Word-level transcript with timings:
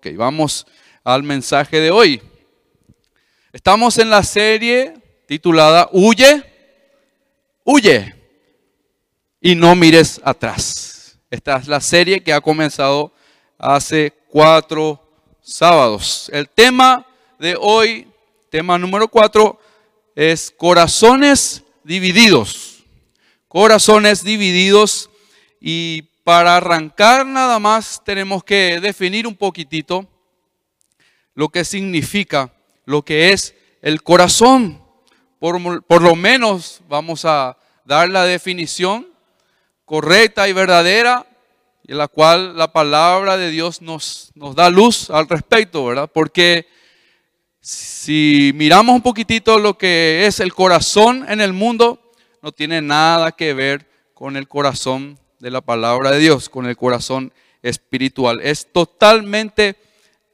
Ok, 0.00 0.16
vamos 0.16 0.66
al 1.04 1.22
mensaje 1.22 1.78
de 1.78 1.90
hoy. 1.90 2.22
Estamos 3.52 3.98
en 3.98 4.08
la 4.08 4.22
serie 4.22 4.94
titulada 5.26 5.90
Huye, 5.92 6.42
huye 7.64 8.14
y 9.42 9.54
no 9.54 9.74
mires 9.74 10.18
atrás. 10.24 11.18
Esta 11.30 11.58
es 11.58 11.68
la 11.68 11.82
serie 11.82 12.22
que 12.22 12.32
ha 12.32 12.40
comenzado 12.40 13.12
hace 13.58 14.14
cuatro 14.30 15.06
sábados. 15.42 16.30
El 16.32 16.48
tema 16.48 17.06
de 17.38 17.58
hoy, 17.60 18.08
tema 18.48 18.78
número 18.78 19.06
cuatro, 19.06 19.60
es 20.14 20.50
corazones 20.50 21.62
divididos. 21.84 22.84
Corazones 23.48 24.24
divididos 24.24 25.10
y 25.60 26.04
para 26.24 26.56
arrancar 26.56 27.26
nada 27.26 27.58
más 27.58 28.02
tenemos 28.04 28.44
que 28.44 28.80
definir 28.80 29.26
un 29.26 29.36
poquitito 29.36 30.06
lo 31.34 31.48
que 31.48 31.64
significa, 31.64 32.52
lo 32.84 33.02
que 33.02 33.32
es 33.32 33.54
el 33.82 34.02
corazón. 34.02 34.82
Por, 35.38 36.02
lo 36.02 36.16
menos 36.16 36.82
vamos 36.88 37.24
a 37.24 37.56
dar 37.84 38.10
la 38.10 38.24
definición 38.24 39.08
correcta 39.86 40.48
y 40.48 40.52
verdadera, 40.52 41.26
en 41.86 41.96
la 41.96 42.08
cual 42.08 42.56
la 42.56 42.72
palabra 42.72 43.36
de 43.36 43.50
Dios 43.50 43.80
nos, 43.80 44.30
nos 44.34 44.54
da 44.54 44.68
luz 44.68 45.08
al 45.08 45.28
respecto, 45.28 45.86
¿verdad? 45.86 46.10
Porque 46.12 46.68
si 47.60 48.52
miramos 48.54 48.94
un 48.94 49.02
poquitito 49.02 49.58
lo 49.58 49.78
que 49.78 50.26
es 50.26 50.40
el 50.40 50.52
corazón 50.52 51.24
en 51.28 51.40
el 51.40 51.52
mundo, 51.52 52.12
no 52.42 52.52
tiene 52.52 52.82
nada 52.82 53.32
que 53.32 53.54
ver 53.54 53.88
con 54.14 54.36
el 54.36 54.46
corazón 54.46 55.18
de 55.40 55.50
la 55.50 55.62
palabra 55.62 56.10
de 56.10 56.18
Dios 56.18 56.48
con 56.48 56.66
el 56.66 56.76
corazón 56.76 57.32
espiritual. 57.62 58.40
Es 58.42 58.70
totalmente 58.70 59.76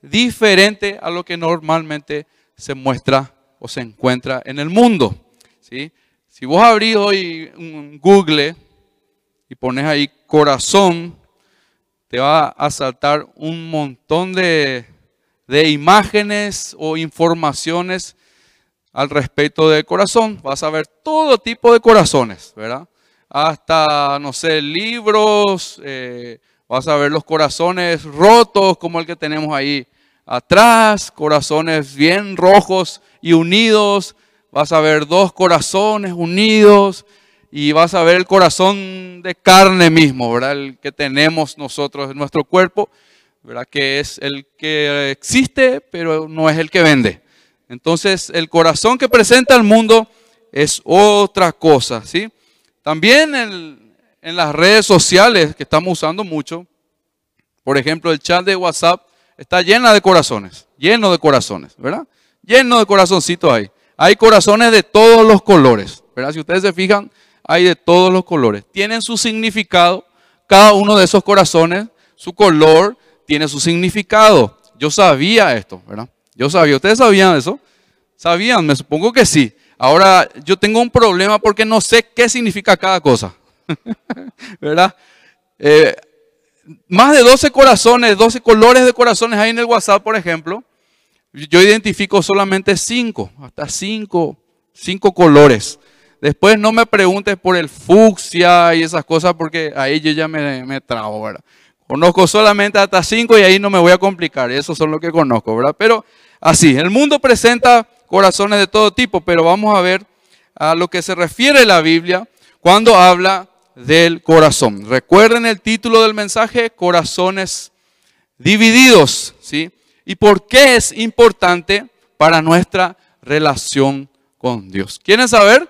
diferente 0.03 0.99
a 1.01 1.11
lo 1.11 1.25
que 1.25 1.37
normalmente 1.37 2.27
se 2.57 2.75
muestra 2.75 3.33
o 3.61 3.69
se 3.69 3.81
encuentra 3.81 4.43
en 4.45 4.59
el 4.59 4.69
mundo. 4.69 5.15
¿sí? 5.61 5.93
Si 6.29 6.45
vos 6.45 6.63
abrís 6.63 6.97
hoy 6.97 7.51
un 7.57 7.99
Google 8.01 8.57
y 9.49 9.55
pones 9.55 9.85
ahí 9.85 10.11
corazón, 10.27 11.17
te 12.09 12.19
va 12.19 12.49
a 12.49 12.71
saltar 12.71 13.27
un 13.37 13.71
montón 13.71 14.33
de, 14.33 14.87
de 15.47 15.71
imágenes 15.71 16.75
o 16.79 16.97
informaciones 16.97 18.17
al 18.93 19.09
respecto 19.09 19.71
del 19.71 19.85
corazón. 19.85 20.41
Vas 20.43 20.65
a 20.65 20.71
ver 20.71 20.87
todo 20.87 21.39
tipo 21.39 21.73
de 21.73 21.81
corazones, 21.81 22.53
¿verdad? 22.57 22.89
Hasta, 23.29 24.19
no 24.21 24.33
sé, 24.33 24.63
libros, 24.63 25.81
eh, 25.85 26.39
vas 26.69 26.87
a 26.89 26.97
ver 26.97 27.11
los 27.11 27.25
corazones 27.25 28.05
rotos 28.05 28.79
como 28.79 29.01
el 29.01 29.07
que 29.07 29.17
tenemos 29.17 29.55
ahí 29.55 29.87
atrás, 30.25 31.11
corazones 31.11 31.95
bien 31.95 32.37
rojos 32.37 33.01
y 33.21 33.33
unidos, 33.33 34.17
vas 34.51 34.73
a 34.73 34.81
ver 34.81 35.07
dos 35.07 35.33
corazones 35.33 36.13
unidos 36.13 37.05
y 37.51 37.73
vas 37.73 37.95
a 37.95 38.03
ver 38.03 38.17
el 38.17 38.27
corazón 38.27 39.23
de 39.23 39.35
carne 39.35 39.91
mismo, 39.91 40.33
¿verdad? 40.33 40.53
El 40.53 40.79
que 40.79 40.93
tenemos 40.93 41.57
nosotros 41.59 42.11
en 42.11 42.19
nuestro 42.19 42.45
cuerpo, 42.45 42.89
¿verdad? 43.43 43.67
Que 43.71 44.01
es 44.01 44.19
el 44.19 44.47
que 44.59 45.11
existe, 45.11 45.81
pero 45.81 46.29
no 46.29 46.51
es 46.51 46.59
el 46.59 46.71
que 46.71 46.83
vende. 46.83 47.23
Entonces, 47.69 48.31
el 48.31 48.49
corazón 48.49 48.99
que 48.99 49.09
presenta 49.09 49.57
el 49.57 49.63
mundo 49.63 50.09
es 50.53 50.81
otra 50.85 51.53
cosa, 51.53 52.05
¿sí? 52.05 52.29
También 52.87 53.35
en, 53.35 54.37
las 54.37 54.55
redes 54.55 54.87
sociales 54.87 55.57
que 55.57 55.65
estamos 55.65 55.95
usando 55.95 56.23
mucho, 56.23 56.69
por 57.65 57.77
ejemplo, 57.79 58.13
el 58.13 58.21
chat 58.21 58.45
de 58.45 58.55
WhatsApp 58.55 59.03
está 59.37 59.61
llena 59.61 59.93
de 59.93 60.01
corazones, 60.01 60.69
lleno 60.79 61.11
de 61.11 61.19
corazones, 61.19 61.75
¿verdad? 61.79 62.07
Lleno 62.45 62.79
de 62.79 62.87
corazoncitos 62.87 63.53
ahí. 63.53 63.69
Hay 63.97 64.15
corazones 64.15 64.71
de 64.71 64.85
todos 64.85 65.27
los 65.27 65.43
colores, 65.43 66.05
¿verdad? 66.15 66.31
Si 66.31 66.39
ustedes 66.39 66.63
se 66.63 66.73
fijan, 66.73 67.11
hay 67.43 67.65
de 67.65 67.75
todos 67.75 68.13
los 68.13 68.25
colores. 68.25 68.63
Tienen 68.71 69.03
su 69.03 69.17
significado, 69.17 70.07
cada 70.47 70.73
uno 70.73 70.97
de 70.97 71.07
esos 71.07 71.25
corazones, 71.25 71.89
su 72.15 72.35
color 72.35 72.97
tiene 73.27 73.49
su 73.49 73.59
significado. 73.59 74.61
Yo 74.79 74.93
sabía 74.93 75.57
esto, 75.57 75.83
¿verdad? 75.89 76.09
Yo 76.37 76.49
sabía. 76.49 76.77
¿Ustedes 76.77 76.99
sabían 76.99 77.37
eso? 77.37 77.59
¿Sabían? 78.15 78.65
Me 78.65 78.77
supongo 78.77 79.13
que 79.13 79.27
sí. 79.27 79.53
Ahora, 79.79 80.29
yo 80.45 80.57
tengo 80.57 80.81
un 80.81 80.91
problema 80.91 81.39
porque 81.39 81.65
no 81.65 81.81
sé 81.81 82.07
qué 82.15 82.29
significa 82.29 82.77
cada 82.77 83.01
cosa. 83.01 83.35
¿Verdad? 84.61 84.95
Eh, 85.59 85.95
más 86.89 87.15
de 87.15 87.23
12 87.23 87.51
corazones, 87.51 88.17
12 88.17 88.41
colores 88.41 88.85
de 88.85 88.93
corazones 88.93 89.39
hay 89.39 89.51
en 89.51 89.59
el 89.59 89.65
WhatsApp, 89.67 90.03
por 90.03 90.17
ejemplo. 90.17 90.65
Yo 91.33 91.61
identifico 91.61 92.23
solamente 92.23 92.77
5, 92.77 93.31
hasta 93.43 93.69
5, 93.69 94.37
5 94.73 95.13
colores. 95.13 95.79
Después 96.21 96.59
no 96.59 96.73
me 96.73 96.87
preguntes 96.87 97.37
por 97.37 97.57
el 97.57 97.69
fucsia 97.69 98.75
y 98.75 98.83
esas 98.83 99.05
cosas 99.05 99.35
porque 99.35 99.73
ahí 99.77 100.01
yo 100.01 100.13
ya 100.13 100.27
me, 100.27 100.65
me 100.65 100.81
trago, 100.81 101.23
¿verdad? 101.23 101.45
Conozco 101.87 102.27
solamente 102.27 102.79
hasta 102.79 103.03
5 103.03 103.39
y 103.39 103.43
ahí 103.43 103.59
no 103.59 103.69
me 103.69 103.79
voy 103.79 103.93
a 103.93 103.99
complicar. 103.99 104.51
Esos 104.51 104.79
son 104.79 104.91
los 104.91 105.01
que 105.01 105.13
conozco, 105.13 105.55
¿verdad? 105.55 105.77
Pero 105.79 106.05
así, 106.41 106.75
el 106.77 106.89
mundo 106.89 107.21
presenta 107.21 107.87
corazones 108.07 108.59
de 108.59 108.67
todo 108.67 108.93
tipo, 108.93 109.21
pero 109.21 109.45
vamos 109.45 109.77
a 109.77 109.81
ver 109.81 110.07
a 110.55 110.75
lo 110.75 110.89
que 110.89 111.03
se 111.03 111.15
refiere 111.15 111.67
la 111.67 111.81
Biblia 111.81 112.29
cuando 112.61 112.97
habla 112.97 113.49
del 113.75 114.23
corazón. 114.23 114.87
Recuerden 114.89 115.47
el 115.47 115.61
título 115.61 116.03
del 116.03 116.15
mensaje, 116.15 116.71
corazones 116.71 117.73
divididos, 118.39 119.35
¿sí? 119.41 119.71
¿Y 120.05 120.15
por 120.17 120.47
qué 120.47 120.77
es 120.77 120.93
importante 120.93 121.87
para 122.17 122.41
nuestra 122.41 122.97
relación 123.21 124.09
con 124.39 124.71
Dios? 124.71 124.99
¿Quieren 125.03 125.29
saber? 125.29 125.69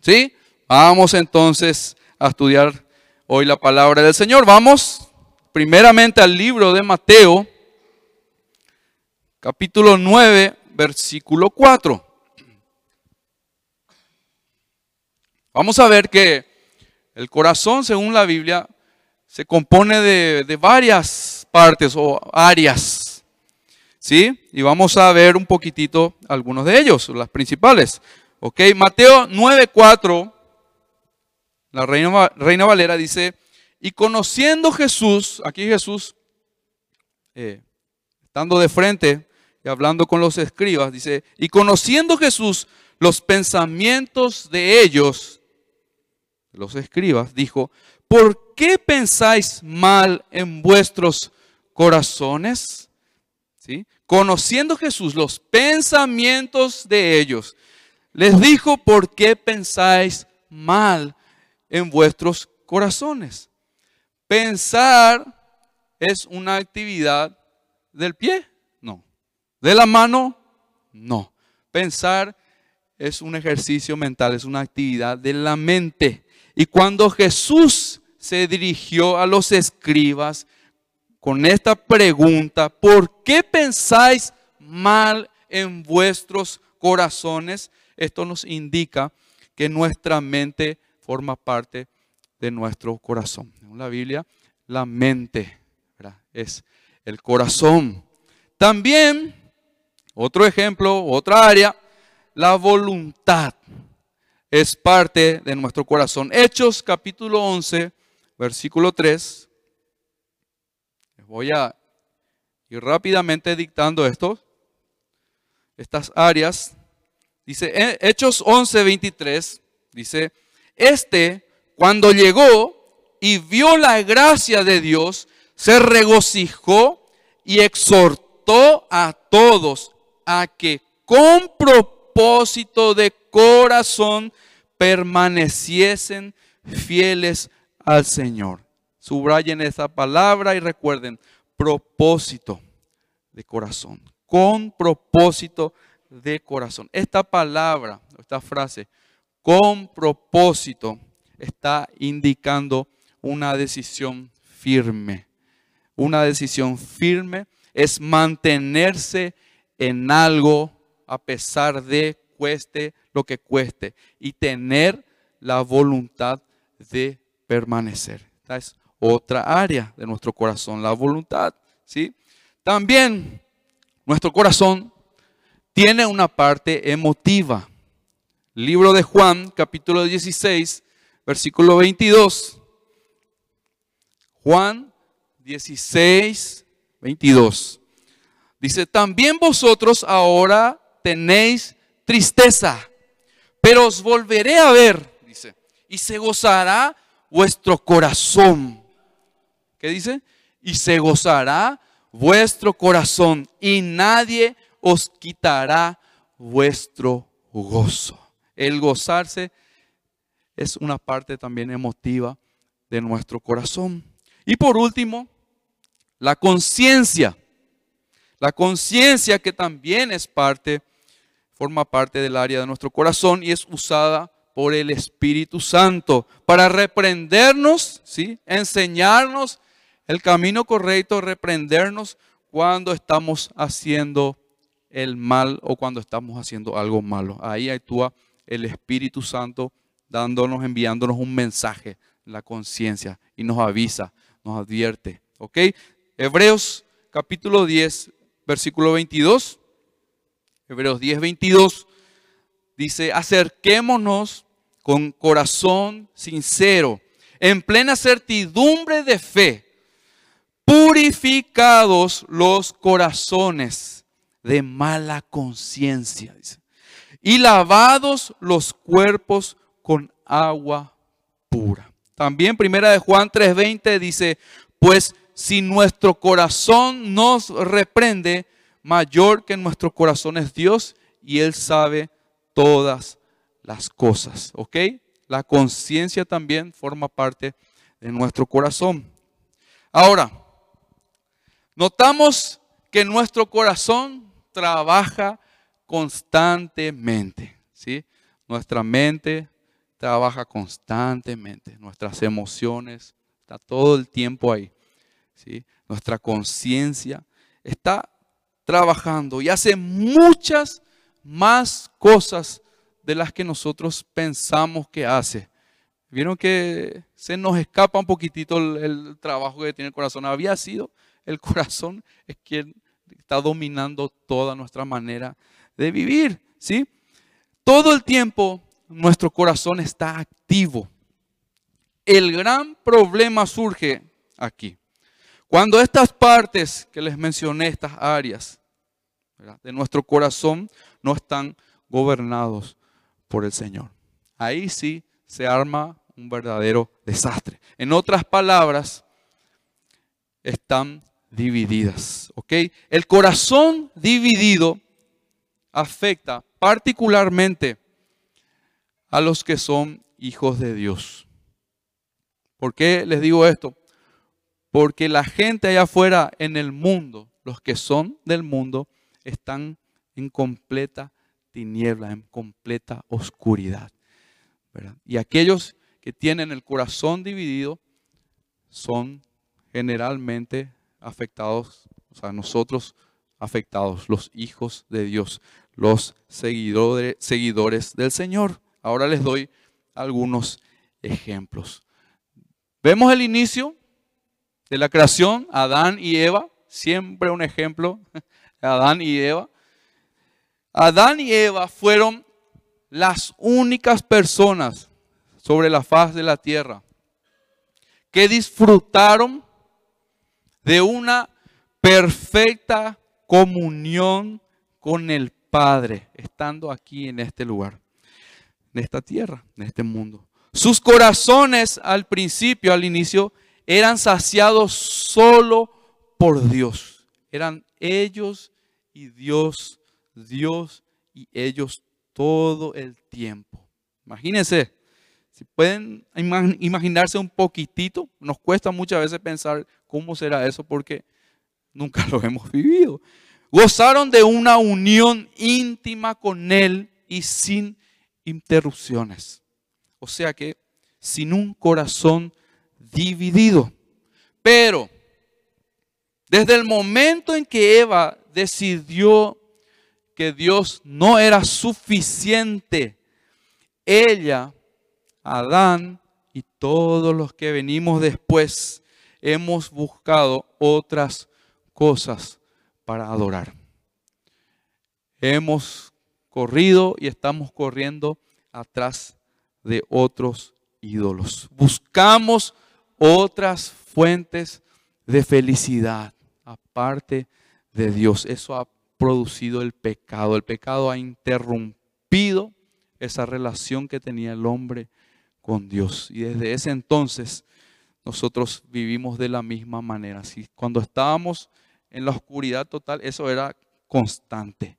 ¿Sí? 0.00 0.34
Vamos 0.68 1.14
entonces 1.14 1.96
a 2.18 2.28
estudiar 2.28 2.84
hoy 3.26 3.44
la 3.44 3.56
palabra 3.56 4.02
del 4.02 4.14
Señor. 4.14 4.46
Vamos 4.46 5.08
primeramente 5.52 6.20
al 6.20 6.36
libro 6.36 6.72
de 6.72 6.82
Mateo, 6.82 7.46
capítulo 9.40 9.96
9, 9.96 10.54
versículo 10.80 11.50
4. 11.50 12.02
Vamos 15.52 15.78
a 15.78 15.88
ver 15.88 16.08
que 16.08 16.46
el 17.14 17.28
corazón, 17.28 17.84
según 17.84 18.14
la 18.14 18.24
Biblia, 18.24 18.66
se 19.26 19.44
compone 19.44 20.00
de, 20.00 20.56
varias 20.58 21.46
partes 21.50 21.92
o 21.94 22.18
áreas. 22.32 23.22
¿Sí? 23.98 24.48
Y 24.52 24.62
vamos 24.62 24.96
a 24.96 25.12
ver 25.12 25.36
un 25.36 25.44
poquitito 25.44 26.14
algunos 26.26 26.64
de 26.64 26.78
ellos, 26.78 27.10
las 27.10 27.28
principales. 27.28 28.00
Ok, 28.38 28.60
Mateo 28.74 29.28
9:4, 29.28 30.32
la 31.72 31.84
Reina, 31.84 32.32
Reina 32.36 32.64
Valera 32.64 32.96
dice, 32.96 33.34
y 33.78 33.90
conociendo 33.90 34.72
Jesús, 34.72 35.42
aquí 35.44 35.68
Jesús, 35.68 36.16
eh, 37.34 37.60
estando 38.22 38.58
de 38.58 38.70
frente 38.70 39.29
y 39.62 39.68
hablando 39.68 40.06
con 40.06 40.20
los 40.20 40.38
escribas, 40.38 40.92
dice, 40.92 41.24
y 41.36 41.48
conociendo 41.48 42.16
Jesús 42.16 42.66
los 42.98 43.20
pensamientos 43.20 44.50
de 44.50 44.82
ellos, 44.82 45.40
los 46.52 46.74
escribas, 46.74 47.34
dijo, 47.34 47.70
¿por 48.08 48.54
qué 48.54 48.78
pensáis 48.78 49.62
mal 49.62 50.24
en 50.30 50.62
vuestros 50.62 51.32
corazones? 51.72 52.88
¿Sí? 53.56 53.86
Conociendo 54.06 54.76
Jesús 54.76 55.14
los 55.14 55.38
pensamientos 55.38 56.88
de 56.88 57.20
ellos, 57.20 57.56
les 58.12 58.40
dijo, 58.40 58.76
¿por 58.76 59.14
qué 59.14 59.36
pensáis 59.36 60.26
mal 60.48 61.14
en 61.68 61.90
vuestros 61.90 62.48
corazones? 62.66 63.48
Pensar 64.26 65.24
es 65.98 66.26
una 66.26 66.56
actividad 66.56 67.38
del 67.92 68.14
pie. 68.14 68.49
¿De 69.60 69.74
la 69.74 69.86
mano? 69.86 70.36
No. 70.92 71.32
Pensar 71.70 72.36
es 72.98 73.22
un 73.22 73.34
ejercicio 73.34 73.96
mental, 73.96 74.34
es 74.34 74.44
una 74.44 74.60
actividad 74.60 75.18
de 75.18 75.32
la 75.32 75.56
mente. 75.56 76.24
Y 76.54 76.66
cuando 76.66 77.08
Jesús 77.10 78.00
se 78.18 78.46
dirigió 78.46 79.18
a 79.18 79.26
los 79.26 79.52
escribas 79.52 80.46
con 81.18 81.46
esta 81.46 81.74
pregunta, 81.74 82.68
¿por 82.68 83.22
qué 83.22 83.42
pensáis 83.42 84.32
mal 84.58 85.30
en 85.48 85.82
vuestros 85.82 86.60
corazones? 86.78 87.70
Esto 87.96 88.24
nos 88.24 88.44
indica 88.44 89.12
que 89.54 89.68
nuestra 89.68 90.20
mente 90.20 90.78
forma 91.00 91.36
parte 91.36 91.88
de 92.38 92.50
nuestro 92.50 92.98
corazón. 92.98 93.52
En 93.62 93.78
la 93.78 93.88
Biblia, 93.88 94.26
la 94.66 94.86
mente 94.86 95.58
es 96.32 96.64
el 97.04 97.20
corazón. 97.22 98.04
También 98.56 99.34
otro 100.22 100.44
ejemplo, 100.44 101.02
otra 101.06 101.46
área, 101.46 101.74
la 102.34 102.54
voluntad 102.56 103.54
es 104.50 104.76
parte 104.76 105.40
de 105.42 105.56
nuestro 105.56 105.82
corazón. 105.82 106.28
Hechos 106.30 106.82
capítulo 106.82 107.42
11, 107.42 107.90
versículo 108.36 108.92
3. 108.92 109.48
Les 111.16 111.26
voy 111.26 111.50
a 111.50 111.74
Y 112.68 112.78
rápidamente 112.78 113.56
dictando 113.56 114.06
esto, 114.06 114.38
estas 115.78 116.12
áreas, 116.14 116.76
dice 117.46 117.98
Hechos 118.02 118.42
11, 118.44 118.84
23, 118.84 119.62
dice, 119.90 120.32
este 120.76 121.48
cuando 121.76 122.12
llegó 122.12 123.16
y 123.22 123.38
vio 123.38 123.78
la 123.78 124.02
gracia 124.02 124.64
de 124.64 124.82
Dios, 124.82 125.28
se 125.54 125.78
regocijó 125.78 127.06
y 127.42 127.60
exhortó 127.60 128.86
a 128.90 129.14
todos 129.14 129.94
a 130.26 130.46
que 130.46 130.80
con 131.04 131.50
propósito 131.58 132.94
de 132.94 133.10
corazón 133.30 134.32
permaneciesen 134.76 136.34
fieles 136.64 137.50
al 137.84 138.04
Señor. 138.04 138.64
Subrayen 138.98 139.60
esa 139.60 139.88
palabra 139.88 140.54
y 140.54 140.60
recuerden, 140.60 141.18
propósito 141.56 142.60
de 143.32 143.44
corazón, 143.44 144.00
con 144.26 144.70
propósito 144.70 145.74
de 146.08 146.40
corazón. 146.40 146.88
Esta 146.92 147.22
palabra, 147.22 148.00
esta 148.18 148.40
frase, 148.40 148.88
con 149.42 149.88
propósito, 149.88 150.98
está 151.38 151.88
indicando 151.98 152.88
una 153.20 153.56
decisión 153.56 154.30
firme. 154.42 155.26
Una 155.96 156.22
decisión 156.22 156.78
firme 156.78 157.46
es 157.74 158.00
mantenerse 158.00 159.34
en 159.80 160.10
algo 160.10 160.70
a 161.06 161.18
pesar 161.18 161.82
de 161.82 162.16
cueste 162.36 162.94
lo 163.12 163.24
que 163.24 163.38
cueste 163.38 163.94
y 164.20 164.34
tener 164.34 165.04
la 165.40 165.62
voluntad 165.62 166.40
de 166.90 167.18
permanecer. 167.46 168.30
Esta 168.42 168.56
es 168.58 168.76
otra 168.98 169.40
área 169.40 169.92
de 169.96 170.06
nuestro 170.06 170.32
corazón, 170.34 170.82
la 170.82 170.92
voluntad, 170.92 171.54
¿sí? 171.86 172.14
También 172.62 173.40
nuestro 174.04 174.30
corazón 174.30 174.92
tiene 175.72 176.04
una 176.04 176.28
parte 176.28 176.92
emotiva. 176.92 177.66
Libro 178.52 178.92
de 178.92 179.02
Juan, 179.02 179.50
capítulo 179.50 180.04
16, 180.04 180.82
versículo 181.24 181.78
22. 181.78 182.60
Juan 184.42 184.92
16, 185.38 186.66
22. 187.00 187.79
Dice, 188.60 188.86
también 188.86 189.38
vosotros 189.38 190.04
ahora 190.06 190.80
tenéis 191.02 191.74
tristeza, 192.04 192.78
pero 193.60 193.86
os 193.86 194.02
volveré 194.02 194.58
a 194.58 194.70
ver, 194.72 195.18
dice, 195.26 195.54
y 195.88 195.98
se 195.98 196.18
gozará 196.18 196.94
vuestro 197.30 197.78
corazón. 197.78 198.82
¿Qué 199.78 199.88
dice? 199.88 200.20
Y 200.60 200.74
se 200.74 200.98
gozará 200.98 201.80
vuestro 202.12 202.74
corazón 202.74 203.48
y 203.60 203.80
nadie 203.80 204.56
os 204.80 205.08
quitará 205.08 205.98
vuestro 206.36 207.26
gozo. 207.52 208.18
El 208.56 208.80
gozarse 208.80 209.52
es 210.56 210.76
una 210.76 210.98
parte 210.98 211.38
también 211.38 211.70
emotiva 211.70 212.38
de 212.90 213.00
nuestro 213.00 213.40
corazón. 213.40 214.04
Y 214.44 214.56
por 214.56 214.76
último, 214.76 215.28
la 216.18 216.36
conciencia. 216.36 217.36
La 218.40 218.52
conciencia 218.52 219.38
que 219.38 219.52
también 219.52 220.10
es 220.10 220.26
parte, 220.26 220.80
forma 221.52 221.84
parte 221.84 222.20
del 222.20 222.36
área 222.36 222.60
de 222.60 222.66
nuestro 222.66 222.90
corazón 222.90 223.42
y 223.42 223.50
es 223.50 223.66
usada 223.70 224.32
por 224.54 224.72
el 224.72 224.90
Espíritu 224.90 225.60
Santo 225.60 226.26
para 226.46 226.70
reprendernos, 226.70 228.00
¿sí? 228.02 228.38
enseñarnos 228.46 229.60
el 230.06 230.22
camino 230.22 230.64
correcto, 230.64 231.20
reprendernos 231.20 232.16
cuando 232.50 232.92
estamos 232.92 233.50
haciendo 233.56 234.38
el 234.88 235.16
mal 235.16 235.60
o 235.62 235.76
cuando 235.76 236.00
estamos 236.00 236.38
haciendo 236.38 236.78
algo 236.78 237.02
malo. 237.02 237.38
Ahí 237.42 237.68
actúa 237.68 238.14
el 238.46 238.64
Espíritu 238.64 239.20
Santo 239.20 239.70
dándonos, 240.08 240.64
enviándonos 240.64 241.18
un 241.18 241.34
mensaje, 241.34 241.98
la 242.24 242.40
conciencia, 242.40 243.20
y 243.36 243.44
nos 243.44 243.58
avisa, 243.58 244.14
nos 244.42 244.58
advierte. 244.58 245.20
¿Ok? 245.38 245.58
Hebreos 246.16 246.84
capítulo 247.10 247.66
10, 247.66 248.10
versículo 248.50 248.94
22. 248.94 249.60
Hebreos 250.68 250.98
10, 250.98 251.20
22 251.20 251.86
dice, 252.76 253.12
acerquémonos 253.12 254.44
con 254.82 255.12
corazón 255.12 256.08
sincero, 256.14 257.00
en 257.38 257.62
plena 257.62 257.94
certidumbre 257.94 259.04
de 259.04 259.18
fe, 259.20 259.64
purificados 260.64 262.26
los 262.28 262.72
corazones 262.72 264.04
de 264.42 264.62
mala 264.62 265.22
conciencia, 265.22 266.34
y 267.22 267.38
lavados 267.38 268.34
los 268.40 268.72
cuerpos 268.72 269.56
con 269.82 270.12
agua 270.24 270.96
pura. 271.48 271.92
También 272.16 272.56
primera 272.56 272.90
de 272.90 272.98
Juan 272.98 273.30
3:20 273.30 273.98
dice, 274.00 274.38
pues 274.80 275.14
si 275.40 275.62
nuestro 275.62 276.20
corazón 276.20 277.14
nos 277.14 277.48
reprende, 277.48 278.46
mayor 278.82 279.46
que 279.46 279.56
nuestro 279.56 279.90
corazón 279.90 280.36
es 280.36 280.52
Dios 280.52 280.94
y 281.22 281.38
Él 281.38 281.54
sabe 281.54 282.10
todas 282.52 283.18
las 283.62 283.88
cosas. 283.88 284.50
¿Ok? 284.54 284.76
La 285.28 285.42
conciencia 285.42 286.26
también 286.26 286.74
forma 286.74 287.08
parte 287.08 287.54
de 288.00 288.12
nuestro 288.12 288.44
corazón. 288.44 289.10
Ahora, 289.90 290.30
notamos 291.74 292.60
que 292.90 293.02
nuestro 293.02 293.48
corazón 293.48 294.30
trabaja 294.52 295.40
constantemente. 295.86 297.58
¿sí? 297.72 298.04
Nuestra 298.46 298.82
mente 298.82 299.48
trabaja 299.96 300.44
constantemente, 300.44 301.78
nuestras 301.78 302.20
emociones, 302.20 303.14
está 303.40 303.58
todo 303.58 303.96
el 303.96 304.06
tiempo 304.06 304.52
ahí. 304.52 304.70
¿Sí? 305.34 305.64
Nuestra 305.88 306.18
conciencia 306.18 307.24
está 307.62 308.08
trabajando 308.64 309.40
y 309.42 309.48
hace 309.48 309.76
muchas 309.76 310.82
más 311.22 311.90
cosas 311.98 312.62
de 313.02 313.14
las 313.14 313.32
que 313.32 313.44
nosotros 313.44 314.04
pensamos 314.14 314.88
que 314.88 315.06
hace. 315.06 315.48
Vieron 316.10 316.36
que 316.36 317.04
se 317.14 317.36
nos 317.36 317.56
escapa 317.58 317.98
un 317.98 318.06
poquitito 318.06 318.58
el, 318.58 319.16
trabajo 319.20 319.62
que 319.62 319.72
tiene 319.72 319.88
el 319.88 319.94
corazón. 319.94 320.24
Había 320.24 320.56
sido 320.56 320.90
el 321.24 321.40
corazón 321.40 322.02
es 322.26 322.36
quien 322.44 322.74
está 323.16 323.40
dominando 323.40 324.08
toda 324.08 324.54
nuestra 324.54 324.84
manera 324.84 325.36
de 325.76 325.90
vivir, 325.90 326.40
¿sí? 326.58 326.86
Todo 327.64 327.92
el 327.92 328.02
tiempo 328.02 328.60
nuestro 328.88 329.30
corazón 329.30 329.80
está 329.80 330.18
activo. 330.18 330.88
El 332.04 332.32
gran 332.36 332.76
problema 332.82 333.46
surge 333.46 334.02
aquí. 334.36 334.76
Cuando 335.50 335.80
estas 335.80 336.12
partes 336.12 336.88
que 336.92 337.02
les 337.02 337.18
mencioné, 337.18 337.66
estas 337.66 337.92
áreas 337.98 338.60
de 339.64 339.72
nuestro 339.72 340.00
corazón 340.00 340.70
no 341.02 341.12
están 341.12 341.56
gobernados 341.88 342.76
por 343.26 343.44
el 343.44 343.50
Señor. 343.50 343.90
Ahí 344.38 344.68
sí 344.68 345.02
se 345.26 345.48
arma 345.48 346.00
un 346.16 346.28
verdadero 346.28 346.88
desastre. 347.04 347.60
En 347.76 347.92
otras 347.92 348.24
palabras, 348.24 349.04
están 350.44 351.02
divididas. 351.30 352.32
El 352.88 353.06
corazón 353.08 353.90
dividido 353.96 354.78
afecta 355.72 356.44
particularmente 356.60 357.76
a 359.08 359.20
los 359.20 359.42
que 359.42 359.56
son 359.56 360.04
hijos 360.16 360.60
de 360.60 360.74
Dios. 360.74 361.26
¿Por 362.56 362.72
qué 362.72 363.04
les 363.04 363.20
digo 363.20 363.44
esto? 363.44 363.74
Porque 364.70 365.08
la 365.08 365.24
gente 365.24 365.68
allá 365.68 365.82
afuera 365.82 366.30
en 366.38 366.56
el 366.56 366.72
mundo, 366.72 367.28
los 367.44 367.60
que 367.60 367.76
son 367.76 368.18
del 368.24 368.42
mundo, 368.42 368.88
están 369.24 369.78
en 370.14 370.28
completa 370.28 371.12
tiniebla, 371.52 372.12
en 372.12 372.22
completa 372.22 373.04
oscuridad. 373.08 373.90
Y 375.04 375.16
aquellos 375.16 375.74
que 376.00 376.12
tienen 376.12 376.52
el 376.52 376.62
corazón 376.62 377.24
dividido 377.24 377.80
son 378.68 379.22
generalmente 379.72 380.72
afectados, 381.00 381.88
o 382.10 382.14
sea, 382.14 382.32
nosotros 382.32 382.94
afectados, 383.38 384.08
los 384.08 384.30
hijos 384.34 384.86
de 384.88 385.04
Dios, 385.04 385.40
los 385.74 386.14
seguidores, 386.28 387.16
seguidores 387.18 387.94
del 387.94 388.10
Señor. 388.10 388.60
Ahora 388.82 389.08
les 389.08 389.22
doy 389.22 389.48
algunos 389.94 390.60
ejemplos. 391.02 391.82
Vemos 392.82 393.12
el 393.12 393.22
inicio 393.22 393.76
de 394.70 394.78
la 394.78 394.88
creación, 394.88 395.48
Adán 395.50 395.98
y 396.00 396.16
Eva, 396.16 396.46
siempre 396.68 397.30
un 397.30 397.42
ejemplo, 397.42 398.00
Adán 398.62 399.02
y 399.02 399.18
Eva. 399.18 399.50
Adán 400.72 401.18
y 401.18 401.32
Eva 401.32 401.66
fueron 401.66 402.24
las 402.88 403.34
únicas 403.36 404.02
personas 404.02 404.88
sobre 405.36 405.68
la 405.68 405.82
faz 405.82 406.14
de 406.14 406.22
la 406.22 406.36
tierra 406.36 406.82
que 408.10 408.28
disfrutaron 408.28 409.44
de 410.62 410.80
una 410.80 411.28
perfecta 411.80 412.98
comunión 413.26 414.40
con 414.78 415.10
el 415.10 415.30
Padre, 415.30 416.08
estando 416.14 416.70
aquí 416.70 417.08
en 417.08 417.18
este 417.18 417.44
lugar, 417.44 417.80
en 418.72 418.84
esta 418.84 419.00
tierra, 419.00 419.44
en 419.56 419.64
este 419.64 419.82
mundo. 419.82 420.24
Sus 420.52 420.80
corazones 420.80 421.80
al 421.82 422.06
principio, 422.06 422.72
al 422.72 422.84
inicio, 422.84 423.32
eran 423.78 423.98
saciados 423.98 424.72
solo 424.72 425.70
por 426.18 426.48
Dios. 426.48 427.08
Eran 427.30 427.64
ellos 427.78 428.50
y 428.92 429.10
Dios, 429.10 429.78
Dios 430.12 430.82
y 431.14 431.28
ellos 431.32 431.84
todo 432.12 432.74
el 432.74 433.00
tiempo. 433.08 433.64
Imagínense, 434.04 434.74
si 435.30 435.44
pueden 435.44 436.04
imaginarse 436.58 437.16
un 437.16 437.28
poquitito, 437.28 438.10
nos 438.18 438.40
cuesta 438.40 438.72
muchas 438.72 439.02
veces 439.02 439.20
pensar 439.20 439.64
cómo 439.86 440.16
será 440.16 440.44
eso 440.48 440.64
porque 440.64 441.04
nunca 441.72 442.04
lo 442.10 442.20
hemos 442.24 442.50
vivido. 442.50 443.00
Gozaron 443.52 444.10
de 444.10 444.24
una 444.24 444.58
unión 444.58 445.30
íntima 445.36 446.16
con 446.16 446.50
Él 446.50 446.90
y 447.06 447.22
sin 447.22 447.78
interrupciones. 448.24 449.44
O 450.00 450.08
sea 450.08 450.32
que 450.32 450.56
sin 450.98 451.32
un 451.32 451.54
corazón 451.54 452.32
dividido. 452.90 453.72
Pero 454.42 454.88
desde 456.28 456.54
el 456.54 456.64
momento 456.64 457.34
en 457.34 457.44
que 457.44 457.80
Eva 457.80 458.16
decidió 458.32 459.36
que 460.14 460.32
Dios 460.32 460.80
no 460.84 461.18
era 461.18 461.44
suficiente, 461.44 462.98
ella, 463.84 464.54
Adán 465.22 466.00
y 466.32 466.42
todos 466.58 467.14
los 467.14 467.32
que 467.32 467.52
venimos 467.52 468.00
después 468.00 468.82
hemos 469.20 469.70
buscado 469.70 470.46
otras 470.58 471.28
cosas 471.72 472.38
para 472.84 473.10
adorar. 473.10 473.54
Hemos 475.20 475.92
corrido 476.28 476.94
y 476.98 477.06
estamos 477.06 477.52
corriendo 477.52 478.18
atrás 478.52 479.16
de 479.62 479.82
otros 479.88 480.54
ídolos. 480.80 481.48
Buscamos 481.50 482.54
otras 483.00 483.70
fuentes 483.70 484.62
de 485.06 485.24
felicidad 485.24 486.14
aparte 486.44 487.26
de 487.72 487.90
Dios. 487.90 488.26
Eso 488.26 488.54
ha 488.54 488.68
producido 488.98 489.62
el 489.62 489.72
pecado. 489.72 490.36
El 490.36 490.42
pecado 490.42 490.90
ha 490.90 490.98
interrumpido 490.98 492.52
esa 492.98 493.24
relación 493.24 493.88
que 493.88 493.98
tenía 493.98 494.34
el 494.34 494.44
hombre 494.44 494.88
con 495.40 495.68
Dios. 495.68 496.10
Y 496.10 496.20
desde 496.20 496.52
ese 496.52 496.70
entonces 496.70 497.44
nosotros 498.04 498.62
vivimos 498.68 499.18
de 499.18 499.28
la 499.28 499.42
misma 499.42 499.80
manera. 499.80 500.22
cuando 500.54 500.80
estábamos 500.80 501.48
en 501.88 502.04
la 502.04 502.10
oscuridad 502.10 502.66
total, 502.66 503.00
eso 503.02 503.30
era 503.30 503.56
constante. 503.86 504.78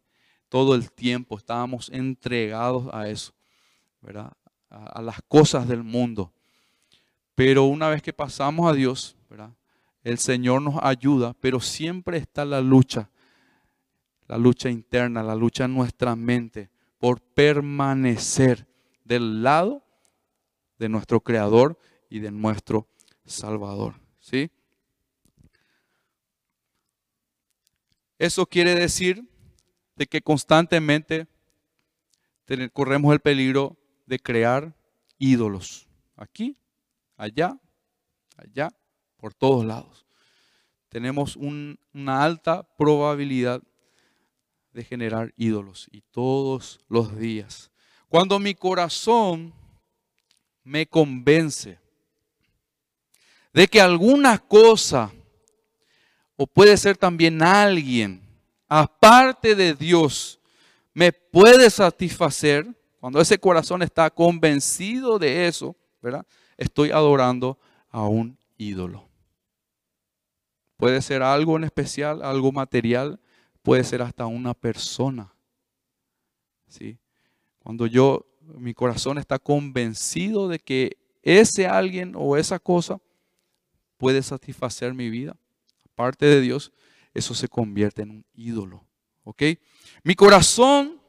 Todo 0.50 0.76
el 0.76 0.92
tiempo 0.92 1.38
estábamos 1.38 1.90
entregados 1.90 2.88
a 2.94 3.10
eso, 3.10 3.34
¿verdad? 4.02 4.32
A, 4.70 5.02
las 5.02 5.22
cosas 5.28 5.68
del 5.68 5.84
mundo. 5.84 6.32
Pero 7.44 7.64
una 7.64 7.90
vez 7.90 8.04
que 8.04 8.14
pasamos 8.14 8.70
a 8.70 8.76
Dios. 8.76 9.18
El 10.04 10.20
Señor 10.20 10.62
nos 10.62 10.76
ayuda, 10.80 11.34
pero 11.42 11.60
siempre 11.60 12.20
está 12.20 12.46
la 12.46 12.62
lucha, 12.62 13.10
la 14.28 14.38
lucha 14.38 14.70
interna, 14.70 15.24
la 15.24 15.34
lucha 15.34 15.66
en 15.66 15.74
nuestra 15.74 16.16
mente 16.16 16.70
por 17.00 17.20
permanecer 17.20 18.68
del 19.04 19.42
lado 19.42 19.84
de 20.78 20.88
nuestro 20.88 21.20
Creador 21.20 21.80
y 22.12 22.20
de 22.20 22.30
nuestro 22.30 22.88
Salvador. 23.26 23.96
¿Sí? 24.20 24.52
Eso 28.20 28.46
quiere 28.46 28.76
decir 28.76 29.28
de 29.96 30.06
que 30.06 30.22
constantemente 30.22 31.26
corremos 32.72 33.12
el 33.12 33.20
peligro 33.20 33.78
de 34.06 34.20
crear 34.20 34.76
ídolos. 35.18 35.88
Aquí, 36.16 36.56
allá, 37.22 37.56
allá, 38.36 38.74
por 39.16 39.36
todos 39.36 39.64
lados. 39.64 40.08
Tenemos 40.90 41.36
una 41.36 42.24
alta 42.24 42.64
probabilidad 42.76 43.62
de 44.74 44.84
generar 44.84 45.32
ídolos 45.38 45.88
y 45.92 46.02
todos 46.02 46.80
los 46.88 47.16
días. 47.16 47.70
Cuando 48.10 48.40
mi 48.40 48.56
corazón 48.56 49.54
me 50.64 50.88
convence 50.88 51.80
de 53.54 53.68
que 53.68 53.80
alguna 53.80 54.40
cosa, 54.40 55.12
o 56.36 56.48
puede 56.48 56.76
ser 56.76 56.98
también 56.98 57.44
alguien, 57.44 58.20
aparte 58.68 59.54
de 59.54 59.76
Dios, 59.76 60.40
me 60.92 61.14
puede 61.14 61.70
satisfacer, 61.70 62.68
cuando 63.00 63.22
ese 63.22 63.38
corazón 63.38 63.84
está 63.84 64.10
convencido 64.10 65.20
de 65.20 65.48
eso, 65.48 65.76
¿verdad? 66.02 66.26
Estoy 66.62 66.92
adorando 66.92 67.58
a 67.90 68.04
un 68.04 68.38
ídolo. 68.56 69.10
Puede 70.78 71.02
ser 71.02 71.24
algo 71.24 71.58
en 71.58 71.64
especial, 71.64 72.22
algo 72.22 72.52
material, 72.52 73.20
puede 73.64 73.84
ser 73.84 74.04
hasta 74.04 74.28
una 74.28 74.54
persona. 74.54 75.34
¿Sí? 76.68 77.00
Cuando 77.58 77.88
yo, 77.88 78.28
mi 78.60 78.76
corazón 78.76 79.18
está 79.18 79.40
convencido 79.40 80.48
de 80.48 80.60
que 80.60 80.98
ese 81.24 81.66
alguien 81.66 82.14
o 82.16 82.38
esa 82.38 82.60
cosa 82.60 83.02
puede 83.98 84.22
satisfacer 84.22 84.94
mi 84.94 85.10
vida, 85.10 85.36
aparte 85.92 86.28
de 86.28 86.42
Dios, 86.42 86.72
eso 87.16 87.34
se 87.34 87.48
convierte 87.48 88.04
en 88.04 88.12
un 88.12 88.26
ídolo. 88.36 88.86
¿Ok? 89.24 89.42
Mi 90.04 90.14
corazón, 90.14 91.02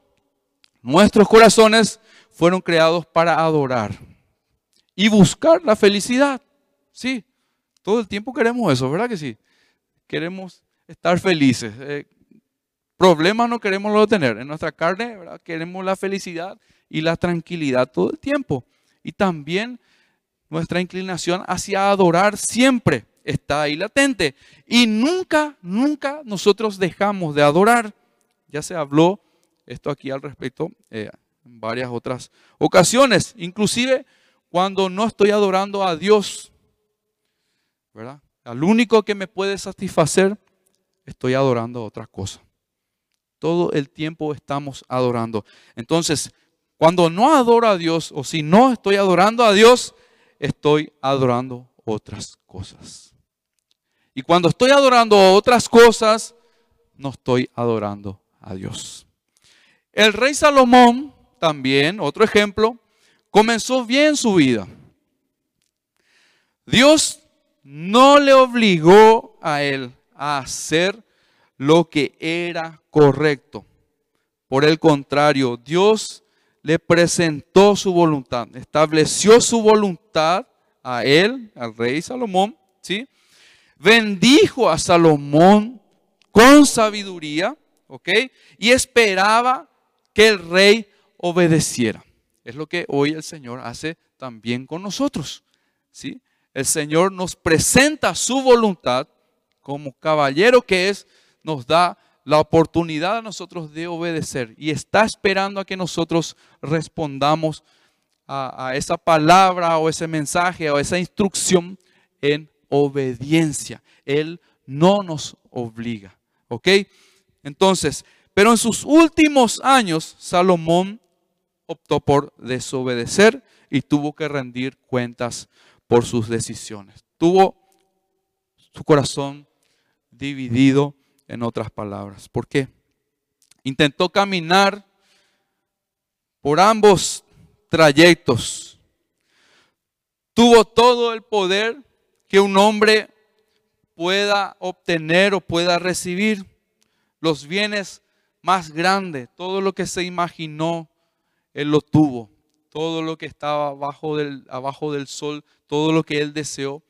nuestros 0.80 1.28
corazones 1.28 2.00
fueron 2.30 2.62
creados 2.62 3.04
para 3.04 3.38
adorar 3.44 4.11
y 4.94 5.08
buscar 5.08 5.62
la 5.64 5.76
felicidad. 5.76 6.40
Sí, 6.90 7.24
todo 7.82 8.00
el 8.00 8.08
tiempo 8.08 8.32
queremos 8.32 8.72
eso, 8.72 8.90
¿verdad 8.90 9.08
que 9.08 9.16
sí? 9.16 9.36
Queremos 10.06 10.62
estar 10.86 11.18
felices. 11.18 11.72
Eh, 11.80 12.06
Problemas 13.02 13.48
no 13.48 13.58
queremos 13.58 14.06
tener. 14.06 14.38
En 14.38 14.46
nuestra 14.46 14.70
carne 14.70 15.18
queremos 15.42 15.84
la 15.84 15.96
felicidad 15.96 16.56
y 16.88 17.00
la 17.00 17.16
tranquilidad 17.16 17.90
todo 17.90 18.12
el 18.12 18.18
tiempo. 18.20 18.64
Y 19.02 19.10
también 19.10 19.80
nuestra 20.48 20.80
inclinación 20.80 21.42
hacia 21.48 21.90
adorar 21.90 22.36
siempre 22.36 23.04
está 23.24 23.62
ahí 23.62 23.74
latente. 23.74 24.36
Y 24.68 24.86
nunca, 24.86 25.56
nunca 25.62 26.20
nosotros 26.24 26.78
dejamos 26.78 27.34
de 27.34 27.42
adorar. 27.42 27.92
Ya 28.46 28.62
se 28.62 28.76
habló 28.76 29.18
esto 29.66 29.90
aquí 29.90 30.12
al 30.12 30.22
respecto 30.22 30.70
eh, 30.88 31.10
en 31.44 31.58
varias 31.58 31.90
otras 31.90 32.30
ocasiones. 32.58 33.34
Inclusive 33.36 34.06
cuando 34.52 34.90
no 34.90 35.06
estoy 35.06 35.30
adorando 35.30 35.82
a 35.82 35.96
Dios. 35.96 36.52
¿Verdad? 37.94 38.20
Al 38.44 38.62
único 38.62 39.02
que 39.02 39.14
me 39.14 39.26
puede 39.26 39.56
satisfacer, 39.56 40.38
estoy 41.06 41.32
adorando 41.32 41.80
a 41.80 41.84
otra 41.84 42.06
cosa. 42.06 42.42
Todo 43.38 43.72
el 43.72 43.88
tiempo 43.88 44.34
estamos 44.34 44.84
adorando. 44.88 45.46
Entonces, 45.74 46.30
cuando 46.76 47.08
no 47.08 47.34
adoro 47.34 47.66
a 47.66 47.78
Dios 47.78 48.12
o 48.14 48.24
si 48.24 48.42
no 48.42 48.70
estoy 48.70 48.96
adorando 48.96 49.42
a 49.42 49.54
Dios, 49.54 49.94
estoy 50.38 50.92
adorando 51.00 51.70
otras 51.86 52.36
cosas. 52.44 53.14
Y 54.12 54.20
cuando 54.20 54.50
estoy 54.50 54.70
adorando 54.70 55.32
otras 55.32 55.66
cosas, 55.66 56.34
no 56.92 57.08
estoy 57.08 57.48
adorando 57.54 58.20
a 58.38 58.54
Dios. 58.54 59.06
El 59.92 60.12
rey 60.12 60.34
Salomón, 60.34 61.14
también, 61.40 62.00
otro 62.00 62.22
ejemplo, 62.22 62.78
comenzó 63.32 63.84
bien 63.86 64.14
su 64.14 64.34
vida. 64.34 64.68
Dios 66.66 67.20
no 67.64 68.20
le 68.20 68.34
obligó 68.34 69.38
a 69.40 69.62
él 69.62 69.90
a 70.14 70.38
hacer 70.38 71.02
lo 71.56 71.88
que 71.88 72.14
era 72.20 72.80
correcto. 72.90 73.64
Por 74.48 74.64
el 74.66 74.78
contrario, 74.78 75.56
Dios 75.56 76.22
le 76.60 76.78
presentó 76.78 77.74
su 77.74 77.92
voluntad, 77.94 78.54
estableció 78.54 79.40
su 79.40 79.62
voluntad 79.62 80.46
a 80.82 81.02
él, 81.02 81.50
al 81.56 81.74
rey 81.74 82.02
Salomón, 82.02 82.54
¿sí? 82.82 83.08
Bendijo 83.76 84.68
a 84.68 84.78
Salomón 84.78 85.80
con 86.30 86.66
sabiduría, 86.66 87.56
¿ok? 87.86 88.10
Y 88.58 88.72
esperaba 88.72 89.70
que 90.12 90.28
el 90.28 90.50
rey 90.50 90.86
obedeciera. 91.16 92.04
Es 92.44 92.54
lo 92.54 92.66
que 92.66 92.84
hoy 92.88 93.12
el 93.12 93.22
Señor 93.22 93.60
hace 93.60 93.96
también 94.16 94.66
con 94.66 94.82
nosotros, 94.82 95.44
¿sí? 95.90 96.20
El 96.54 96.66
Señor 96.66 97.12
nos 97.12 97.34
presenta 97.34 98.14
su 98.14 98.42
voluntad 98.42 99.08
como 99.60 99.92
caballero 99.92 100.60
que 100.60 100.88
es 100.88 101.06
nos 101.42 101.66
da 101.66 101.96
la 102.24 102.38
oportunidad 102.38 103.18
a 103.18 103.22
nosotros 103.22 103.72
de 103.72 103.86
obedecer 103.86 104.54
y 104.56 104.70
está 104.70 105.04
esperando 105.04 105.60
a 105.60 105.64
que 105.64 105.76
nosotros 105.76 106.36
respondamos 106.60 107.64
a, 108.26 108.72
esa 108.74 108.96
palabra 108.96 109.76
o 109.78 109.88
ese 109.88 110.06
mensaje 110.06 110.70
o 110.70 110.78
esa 110.78 110.98
instrucción 110.98 111.78
en 112.20 112.50
obediencia. 112.68 113.82
Él 114.04 114.40
no 114.64 115.02
nos 115.02 115.36
obliga. 115.50 116.16
¿Ok? 116.48 116.68
Entonces, 117.42 118.04
pero 118.32 118.50
en 118.50 118.56
sus 118.56 118.84
últimos 118.84 119.60
años, 119.62 120.16
Salomón 120.18 121.00
optó 121.66 122.00
por 122.00 122.32
desobedecer 122.36 123.42
y 123.70 123.82
tuvo 123.82 124.14
que 124.14 124.28
rendir 124.28 124.76
cuentas 124.78 125.48
por 125.86 126.04
sus 126.04 126.28
decisiones. 126.28 127.04
Tuvo 127.18 127.56
su 128.56 128.84
corazón 128.84 129.46
dividido 130.10 130.94
en 131.28 131.42
otras 131.42 131.70
palabras. 131.70 132.28
¿Por 132.28 132.46
qué? 132.46 132.68
Intentó 133.64 134.08
caminar 134.08 134.84
por 136.40 136.60
ambos 136.60 137.24
trayectos. 137.68 138.78
Tuvo 140.34 140.64
todo 140.64 141.12
el 141.12 141.22
poder 141.22 141.82
que 142.28 142.40
un 142.40 142.56
hombre 142.56 143.08
pueda 143.94 144.56
obtener 144.58 145.34
o 145.34 145.40
pueda 145.40 145.78
recibir. 145.78 146.44
Los 147.20 147.46
bienes 147.46 148.02
más 148.42 148.72
grandes, 148.72 149.28
todo 149.36 149.60
lo 149.60 149.74
que 149.74 149.86
se 149.86 150.02
imaginó, 150.02 150.90
él 151.54 151.70
lo 151.70 151.80
tuvo. 151.80 152.30
Todo 152.68 153.02
lo 153.02 153.18
que 153.18 153.26
estaba 153.26 153.68
abajo 153.68 154.16
del, 154.16 154.44
del 154.44 155.06
sol, 155.06 155.44
todo 155.66 155.92
lo 155.92 156.02
que 156.02 156.20
él 156.20 156.32
deseó, 156.32 156.82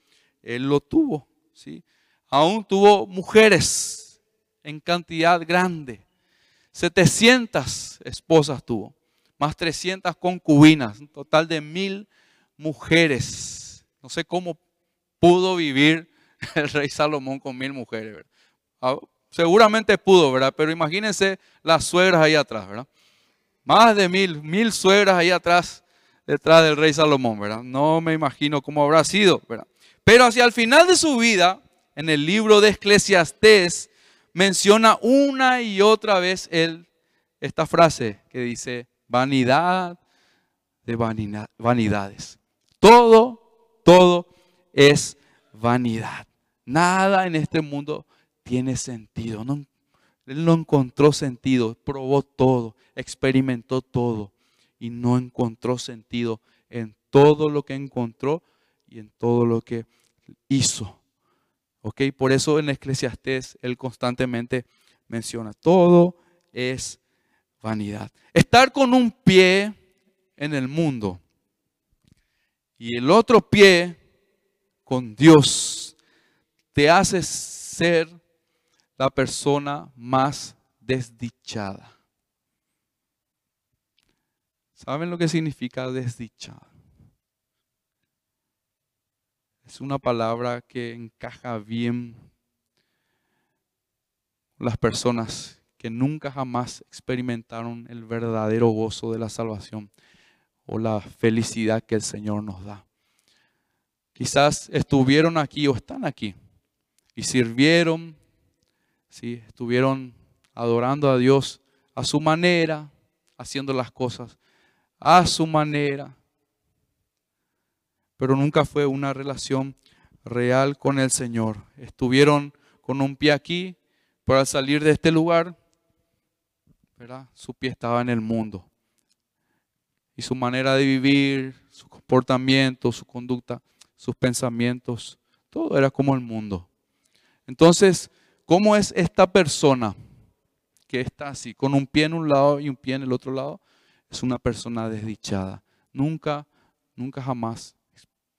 él 0.43 0.65
lo 0.69 0.81
tuvo. 0.81 1.27
¿sí? 1.53 1.83
Aún 2.29 2.65
tuvo 2.65 3.07
mujeres 3.07 4.21
en 4.63 4.81
cantidad 4.81 5.41
grande. 5.47 6.07
700 6.73 8.01
esposas 8.05 8.65
tuvo, 8.65 8.95
más 9.39 9.57
300 9.57 10.17
concubinas, 10.17 11.01
un 11.01 11.09
total 11.09 11.47
de 11.47 11.61
mil 11.61 12.09
mujeres. 12.57 13.85
No 14.03 14.09
sé 14.09 14.25
cómo 14.25 14.59
pudo 15.19 15.57
vivir 15.57 16.11
el 16.55 16.69
rey 16.71 16.89
Salomón 16.89 17.39
con 17.39 17.57
mil 17.59 17.73
mujeres. 17.73 18.25
Ah, 18.81 18.97
seguramente 19.31 19.99
pudo, 19.99 20.33
¿verdad? 20.33 20.55
Pero 20.57 20.71
imagínense 20.71 21.39
las 21.63 21.85
suegras 21.85 22.23
ahí 22.23 22.35
atrás, 22.35 22.67
¿verdad? 22.67 22.89
Más 23.65 23.95
de 23.97 24.09
mil, 24.09 24.43
mil 24.43 24.73
suegras 24.73 25.17
ahí 25.17 25.31
atrás, 25.31 25.85
detrás 26.27 26.65
del 26.65 26.77
rey 26.77 26.93
Salomón, 26.93 27.39
¿verdad? 27.39 27.63
No 27.63 28.01
me 28.01 28.13
imagino 28.13 28.61
cómo 28.61 28.83
habrá 28.83 29.05
sido, 29.05 29.41
¿verdad? 29.49 29.67
Pero 30.05 30.25
hacia 30.25 30.45
el 30.45 30.53
final 30.53 30.87
de 30.87 30.97
su 30.97 31.17
vida, 31.17 31.61
en 31.95 32.09
el 32.09 32.27
libro 32.27 32.61
de 32.61 32.71
Eclesiastés, 32.71 33.91
menciona 34.33 34.99
una 35.03 35.63
y 35.63 35.81
otra 35.81 36.19
vez 36.19 36.49
él 36.51 36.89
esta 37.41 37.67
frase 37.67 38.21
que 38.31 38.41
dice, 38.41 38.89
vanidad 39.09 39.99
de 40.85 40.97
vanidades. 41.59 42.39
Todo, 42.79 43.81
todo 43.85 44.27
es 44.73 45.17
vanidad. 45.53 46.27
Nada 46.65 47.27
en 47.27 47.37
este 47.37 47.61
mundo 47.61 48.07
tiene 48.43 48.77
sentido. 48.77 49.45
No, 49.45 49.65
él 50.27 50.45
no 50.45 50.55
encontró 50.55 51.13
sentido, 51.13 51.75
probó 51.75 52.23
todo, 52.23 52.77
experimentó 52.95 53.83
todo 53.83 54.33
y 54.79 54.91
no 54.91 55.19
encontró 55.19 55.79
sentido 55.79 56.41
en 56.71 56.95
todo 57.11 57.49
lo 57.51 57.65
que 57.65 57.75
encontró 57.75 58.43
y 58.89 58.99
en 58.99 59.11
todo 59.19 59.47
lo 59.47 59.61
que 59.61 59.87
hizo. 60.49 61.01
¿Ok? 61.81 62.03
Por 62.17 62.33
eso 62.33 62.59
en 62.59 62.69
Eclesiastés 62.69 63.59
él 63.63 63.77
constantemente 63.77 64.65
menciona, 65.09 65.53
todo 65.53 66.17
es 66.53 67.01
vanidad. 67.61 68.11
Estar 68.33 68.73
con 68.73 68.95
un 68.95 69.11
pie 69.11 69.75
en 70.37 70.55
el 70.55 70.69
mundo 70.69 71.21
y 72.79 72.97
el 72.97 73.11
otro 73.11 73.41
pie 73.41 73.97
con 74.85 75.15
Dios 75.15 75.97
te 76.73 76.89
hace 76.89 77.23
ser 77.23 78.22
la 79.03 79.11
persona 79.11 79.91
más 79.97 80.57
desdichada. 80.79 81.91
¿Saben 84.75 85.11
lo 85.11 85.19
que 85.19 85.27
significa 85.27 85.91
desdichada? 85.91 86.69
Es 89.67 89.81
una 89.81 89.99
palabra 89.99 90.61
que 90.61 90.93
encaja 90.93 91.59
bien 91.59 92.15
las 94.57 94.77
personas 94.77 95.61
que 95.77 95.91
nunca 95.91 96.31
jamás 96.31 96.83
experimentaron 96.83 97.89
el 97.91 98.05
verdadero 98.05 98.69
gozo 98.69 99.11
de 99.11 99.19
la 99.19 99.29
salvación 99.29 99.91
o 100.65 100.79
la 100.79 101.01
felicidad 101.01 101.83
que 101.83 101.97
el 101.97 102.03
Señor 102.03 102.45
nos 102.45 102.65
da. 102.65 102.87
Quizás 104.13 104.69
estuvieron 104.69 105.39
aquí 105.39 105.67
o 105.67 105.75
están 105.75 106.05
aquí 106.05 106.37
y 107.17 107.25
sirvieron, 107.25 108.22
¿sí? 109.13 109.43
estuvieron 109.47 110.15
adorando 110.55 111.11
a 111.11 111.19
Dios 111.19 111.61
a 111.95 112.03
su 112.03 112.19
manera, 112.19 112.91
haciendo 113.37 113.75
las 113.75 113.91
cosas 113.91 114.39
a 115.05 115.27
su 115.27 115.49
manera, 115.49 116.17
pero 118.17 118.37
nunca 118.37 118.65
fue 118.65 118.87
una 118.87 119.13
relación 119.13 119.75
real 120.25 120.79
con 120.79 121.01
el 121.01 121.11
Señor. 121.11 121.65
Estuvieron 121.77 122.55
con 122.81 123.01
un 123.01 123.17
pie 123.17 123.33
aquí, 123.33 123.77
pero 124.25 124.39
al 124.39 124.47
salir 124.47 124.85
de 124.85 124.93
este 124.93 125.11
lugar, 125.11 125.59
su 127.35 127.53
pie 127.53 127.71
estaba 127.71 128.01
en 128.01 128.11
el 128.11 128.21
mundo. 128.21 128.65
Y 130.15 130.23
su 130.23 130.37
manera 130.37 130.77
de 130.77 130.85
vivir, 130.85 131.57
su 131.69 131.89
comportamiento, 131.89 132.93
su 132.93 133.05
conducta, 133.05 133.61
sus 133.97 134.15
pensamientos, 134.15 135.19
todo 135.51 135.77
era 135.77 135.91
como 135.91 136.15
el 136.15 136.21
mundo. 136.21 136.69
Entonces, 137.45 138.09
¿cómo 138.45 138.77
es 138.77 138.93
esta 138.97 139.31
persona 139.31 139.95
que 140.87 141.01
está 141.01 141.29
así, 141.29 141.55
con 141.55 141.75
un 141.75 141.87
pie 141.87 142.05
en 142.05 142.15
un 142.15 142.29
lado 142.29 142.61
y 142.61 142.69
un 142.69 142.77
pie 142.77 142.95
en 142.95 143.03
el 143.03 143.13
otro 143.13 143.33
lado? 143.33 143.61
Es 144.11 144.23
una 144.23 144.39
persona 144.39 144.89
desdichada. 144.89 145.63
Nunca, 145.93 146.47
nunca 146.95 147.23
jamás 147.23 147.77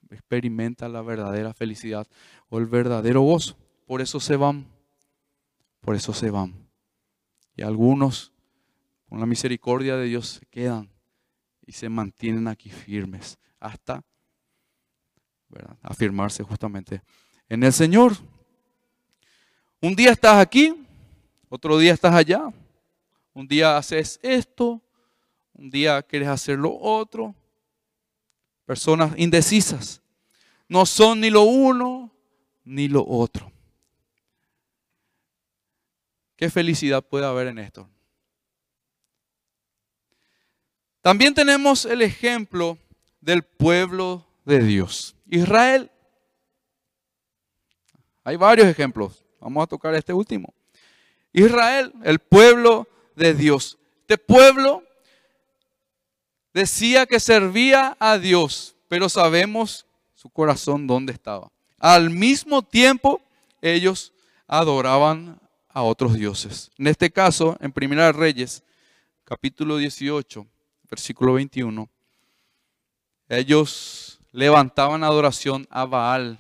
experimenta 0.10 0.88
la 0.88 1.02
verdadera 1.02 1.54
felicidad 1.54 2.08
o 2.50 2.60
el 2.60 2.68
verdadero 2.68 3.22
gozo. 3.22 3.58
Por 3.86 4.02
eso 4.02 4.20
se 4.20 4.36
van. 4.36 4.66
Por 5.82 5.96
eso 5.96 6.14
se 6.14 6.30
van. 6.30 6.54
Y 7.56 7.64
algunos, 7.64 8.32
con 9.10 9.20
la 9.20 9.26
misericordia 9.26 9.98
de 9.98 10.06
Dios, 10.06 10.40
se 10.40 10.46
quedan 10.46 10.90
y 11.66 11.72
se 11.74 11.90
mantienen 11.90 12.48
aquí 12.48 12.70
firmes 12.70 13.38
hasta 13.60 14.04
afirmarse 15.82 16.44
justamente 16.44 17.02
en 17.50 17.64
el 17.64 17.74
Señor. 17.74 18.14
Un 19.84 19.98
día 19.98 20.12
estás 20.12 20.38
aquí, 20.38 20.74
otro 21.50 21.78
día 21.78 21.92
estás 21.92 22.16
allá. 22.16 22.54
Un 23.34 23.46
día 23.46 23.76
haces 23.76 24.18
esto, 24.24 24.82
un 25.54 25.70
día 25.70 26.02
quieres 26.02 26.30
hacer 26.30 26.58
lo 26.58 26.74
otro. 26.74 27.36
Personas 28.66 29.14
indecisas. 29.18 30.02
No 30.70 30.86
son 30.86 31.20
ni 31.20 31.30
lo 31.30 31.42
uno 31.42 32.10
ni 32.64 32.88
lo 32.88 33.06
otro. 33.06 33.52
¿Qué 36.38 36.50
felicidad 36.50 37.04
puede 37.04 37.26
haber 37.26 37.48
en 37.48 37.60
esto? 37.60 37.90
También 41.02 41.34
tenemos 41.34 41.84
el 41.84 42.04
ejemplo 42.04 42.78
del 43.20 43.44
pueblo 43.44 44.26
de 44.46 44.64
Dios. 44.64 45.14
Israel. 45.28 45.92
Hay 48.24 48.38
varios 48.38 48.68
ejemplos. 48.70 49.23
Vamos 49.44 49.64
a 49.64 49.68
tocar 49.68 49.94
este 49.94 50.14
último. 50.14 50.54
Israel, 51.34 51.94
el 52.04 52.20
pueblo 52.20 52.88
de 53.16 53.34
Dios. 53.34 53.78
Este 54.02 54.18
pueblo 54.18 54.84
decía 56.54 57.06
que 57.06 57.20
servía 57.20 57.98
a 58.00 58.18
Dios, 58.18 58.76
pero 58.88 59.10
sabemos 59.10 59.86
su 60.14 60.30
corazón 60.30 60.88
dónde 60.88 61.12
estaba. 61.12 61.52
Al 61.78 62.10
mismo 62.10 62.62
tiempo, 62.62 63.22
ellos 63.62 64.14
adoraban 64.48 65.40
a 65.68 65.82
otros 65.82 66.14
dioses. 66.14 66.72
En 66.78 66.88
este 66.88 67.12
caso, 67.12 67.58
en 67.60 67.72
Primera 67.72 68.12
Reyes, 68.14 68.64
capítulo 69.26 69.78
18, 69.78 70.48
versículo 70.90 71.34
21, 71.34 71.90
ellos 73.28 74.22
levantaban 74.32 75.04
adoración 75.04 75.68
a 75.70 75.86
Baal. 75.86 76.38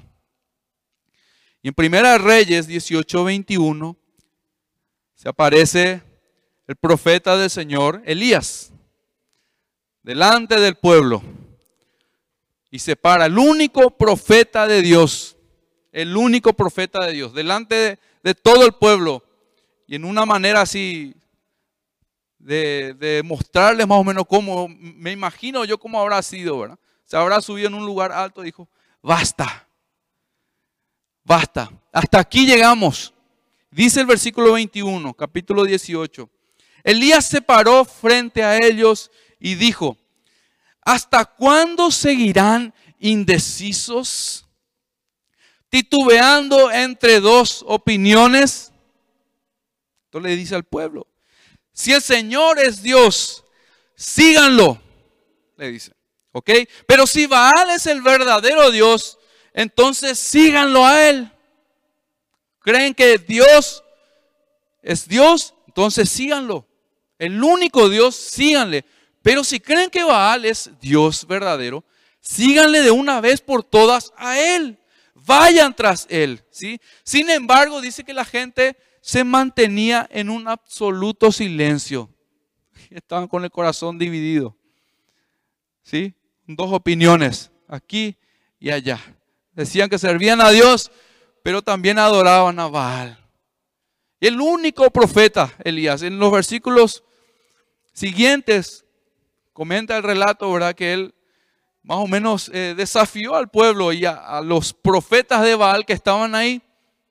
Y 1.63 1.69
en 1.69 1.73
Primera 1.73 2.19
Reyes 2.19 2.67
18, 2.67 3.23
21, 3.23 3.97
se 5.15 5.29
aparece 5.29 6.03
el 6.67 6.75
profeta 6.75 7.35
del 7.35 7.49
Señor, 7.49 8.03
Elías 8.05 8.73
delante 10.03 10.59
del 10.59 10.75
pueblo 10.75 11.23
y 12.69 12.79
se 12.79 12.95
para 12.95 13.25
el 13.25 13.37
único 13.37 13.91
profeta 13.91 14.67
de 14.67 14.81
Dios, 14.81 15.37
el 15.91 16.15
único 16.17 16.53
profeta 16.53 17.05
de 17.05 17.13
Dios, 17.13 17.33
delante 17.33 17.99
de, 18.21 18.35
todo 18.35 18.65
el 18.65 18.73
pueblo 18.73 19.23
y 19.87 19.95
en 19.95 20.05
una 20.05 20.25
manera 20.25 20.61
así 20.61 21.15
de, 22.37 22.93
de, 22.95 23.23
mostrarles 23.23 23.87
más 23.87 23.99
o 23.99 24.03
menos 24.03 24.25
cómo, 24.27 24.67
me 24.67 25.11
imagino 25.11 25.63
yo 25.65 25.77
cómo 25.77 26.01
habrá 26.01 26.21
sido, 26.21 26.59
¿verdad? 26.59 26.79
Se 27.05 27.15
habrá 27.15 27.39
subido 27.41 27.67
en 27.67 27.75
un 27.75 27.85
lugar 27.85 28.11
alto 28.11 28.41
y 28.41 28.45
dijo, 28.45 28.67
basta, 29.01 29.67
basta, 31.23 31.71
hasta 31.91 32.19
aquí 32.19 32.45
llegamos. 32.45 33.13
Dice 33.71 34.01
el 34.01 34.05
versículo 34.05 34.53
21, 34.53 35.13
capítulo 35.13 35.63
18. 35.63 36.29
Elías 36.83 37.25
se 37.27 37.41
paró 37.41 37.85
frente 37.85 38.43
a 38.43 38.57
ellos 38.57 39.09
y 39.39 39.55
dijo, 39.55 39.97
¿hasta 40.81 41.25
cuándo 41.25 41.89
seguirán 41.89 42.73
indecisos? 42.99 44.45
Titubeando 45.69 46.69
entre 46.71 47.19
dos 47.19 47.63
opiniones. 47.67 48.71
Entonces 50.05 50.29
le 50.29 50.37
dice 50.37 50.55
al 50.55 50.65
pueblo, 50.65 51.07
si 51.71 51.91
el 51.93 52.01
Señor 52.01 52.59
es 52.59 52.83
Dios, 52.83 53.43
síganlo, 53.95 54.79
le 55.57 55.71
dice. 55.71 55.93
¿Ok? 56.31 56.49
Pero 56.87 57.07
si 57.07 57.25
Baal 57.25 57.71
es 57.75 57.87
el 57.87 58.01
verdadero 58.01 58.69
Dios, 58.71 59.17
entonces 59.53 60.17
síganlo 60.17 60.85
a 60.85 61.09
él. 61.09 61.31
¿Creen 62.59 62.93
que 62.93 63.17
Dios 63.17 63.83
es 64.81 65.07
Dios? 65.07 65.53
Entonces 65.67 66.09
síganlo. 66.09 66.67
El 67.19 67.43
único 67.43 67.89
Dios, 67.89 68.15
síganle. 68.15 68.85
Pero 69.21 69.43
si 69.43 69.59
creen 69.59 69.89
que 69.89 70.03
Baal 70.03 70.45
es 70.45 70.71
Dios 70.81 71.25
verdadero, 71.25 71.85
síganle 72.19 72.81
de 72.81 72.91
una 72.91 73.21
vez 73.21 73.41
por 73.41 73.63
todas 73.63 74.13
a 74.17 74.39
él. 74.39 74.77
Vayan 75.13 75.73
tras 75.73 76.05
él, 76.09 76.43
¿sí? 76.49 76.81
Sin 77.03 77.29
embargo, 77.29 77.79
dice 77.79 78.03
que 78.03 78.13
la 78.13 78.25
gente 78.25 78.75
se 79.01 79.23
mantenía 79.23 80.07
en 80.11 80.29
un 80.29 80.47
absoluto 80.47 81.31
silencio. 81.31 82.09
Estaban 82.89 83.27
con 83.27 83.43
el 83.43 83.51
corazón 83.51 83.97
dividido. 83.97 84.57
¿Sí? 85.83 86.13
Dos 86.45 86.71
opiniones, 86.71 87.51
aquí 87.67 88.17
y 88.59 88.69
allá. 88.69 88.99
Decían 89.53 89.89
que 89.89 89.99
servían 89.99 90.41
a 90.41 90.49
Dios, 90.49 90.91
pero 91.43 91.61
también 91.61 91.99
adoraban 91.99 92.59
a 92.59 92.67
Baal. 92.67 93.19
El 94.19 94.39
único 94.39 94.89
profeta, 94.89 95.53
Elías, 95.63 96.01
en 96.01 96.17
los 96.17 96.31
versículos 96.31 97.03
siguientes, 97.91 98.85
comenta 99.51 99.97
el 99.97 100.03
relato, 100.03 100.51
¿verdad? 100.51 100.73
Que 100.73 100.93
él 100.93 101.13
más 101.83 101.97
o 101.97 102.07
menos 102.07 102.49
eh, 102.53 102.73
desafió 102.75 103.35
al 103.35 103.49
pueblo 103.49 103.91
y 103.91 104.05
a, 104.05 104.41
los 104.41 104.73
profetas 104.73 105.43
de 105.43 105.55
Baal 105.55 105.85
que 105.85 105.93
estaban 105.93 106.33
ahí. 106.33 106.61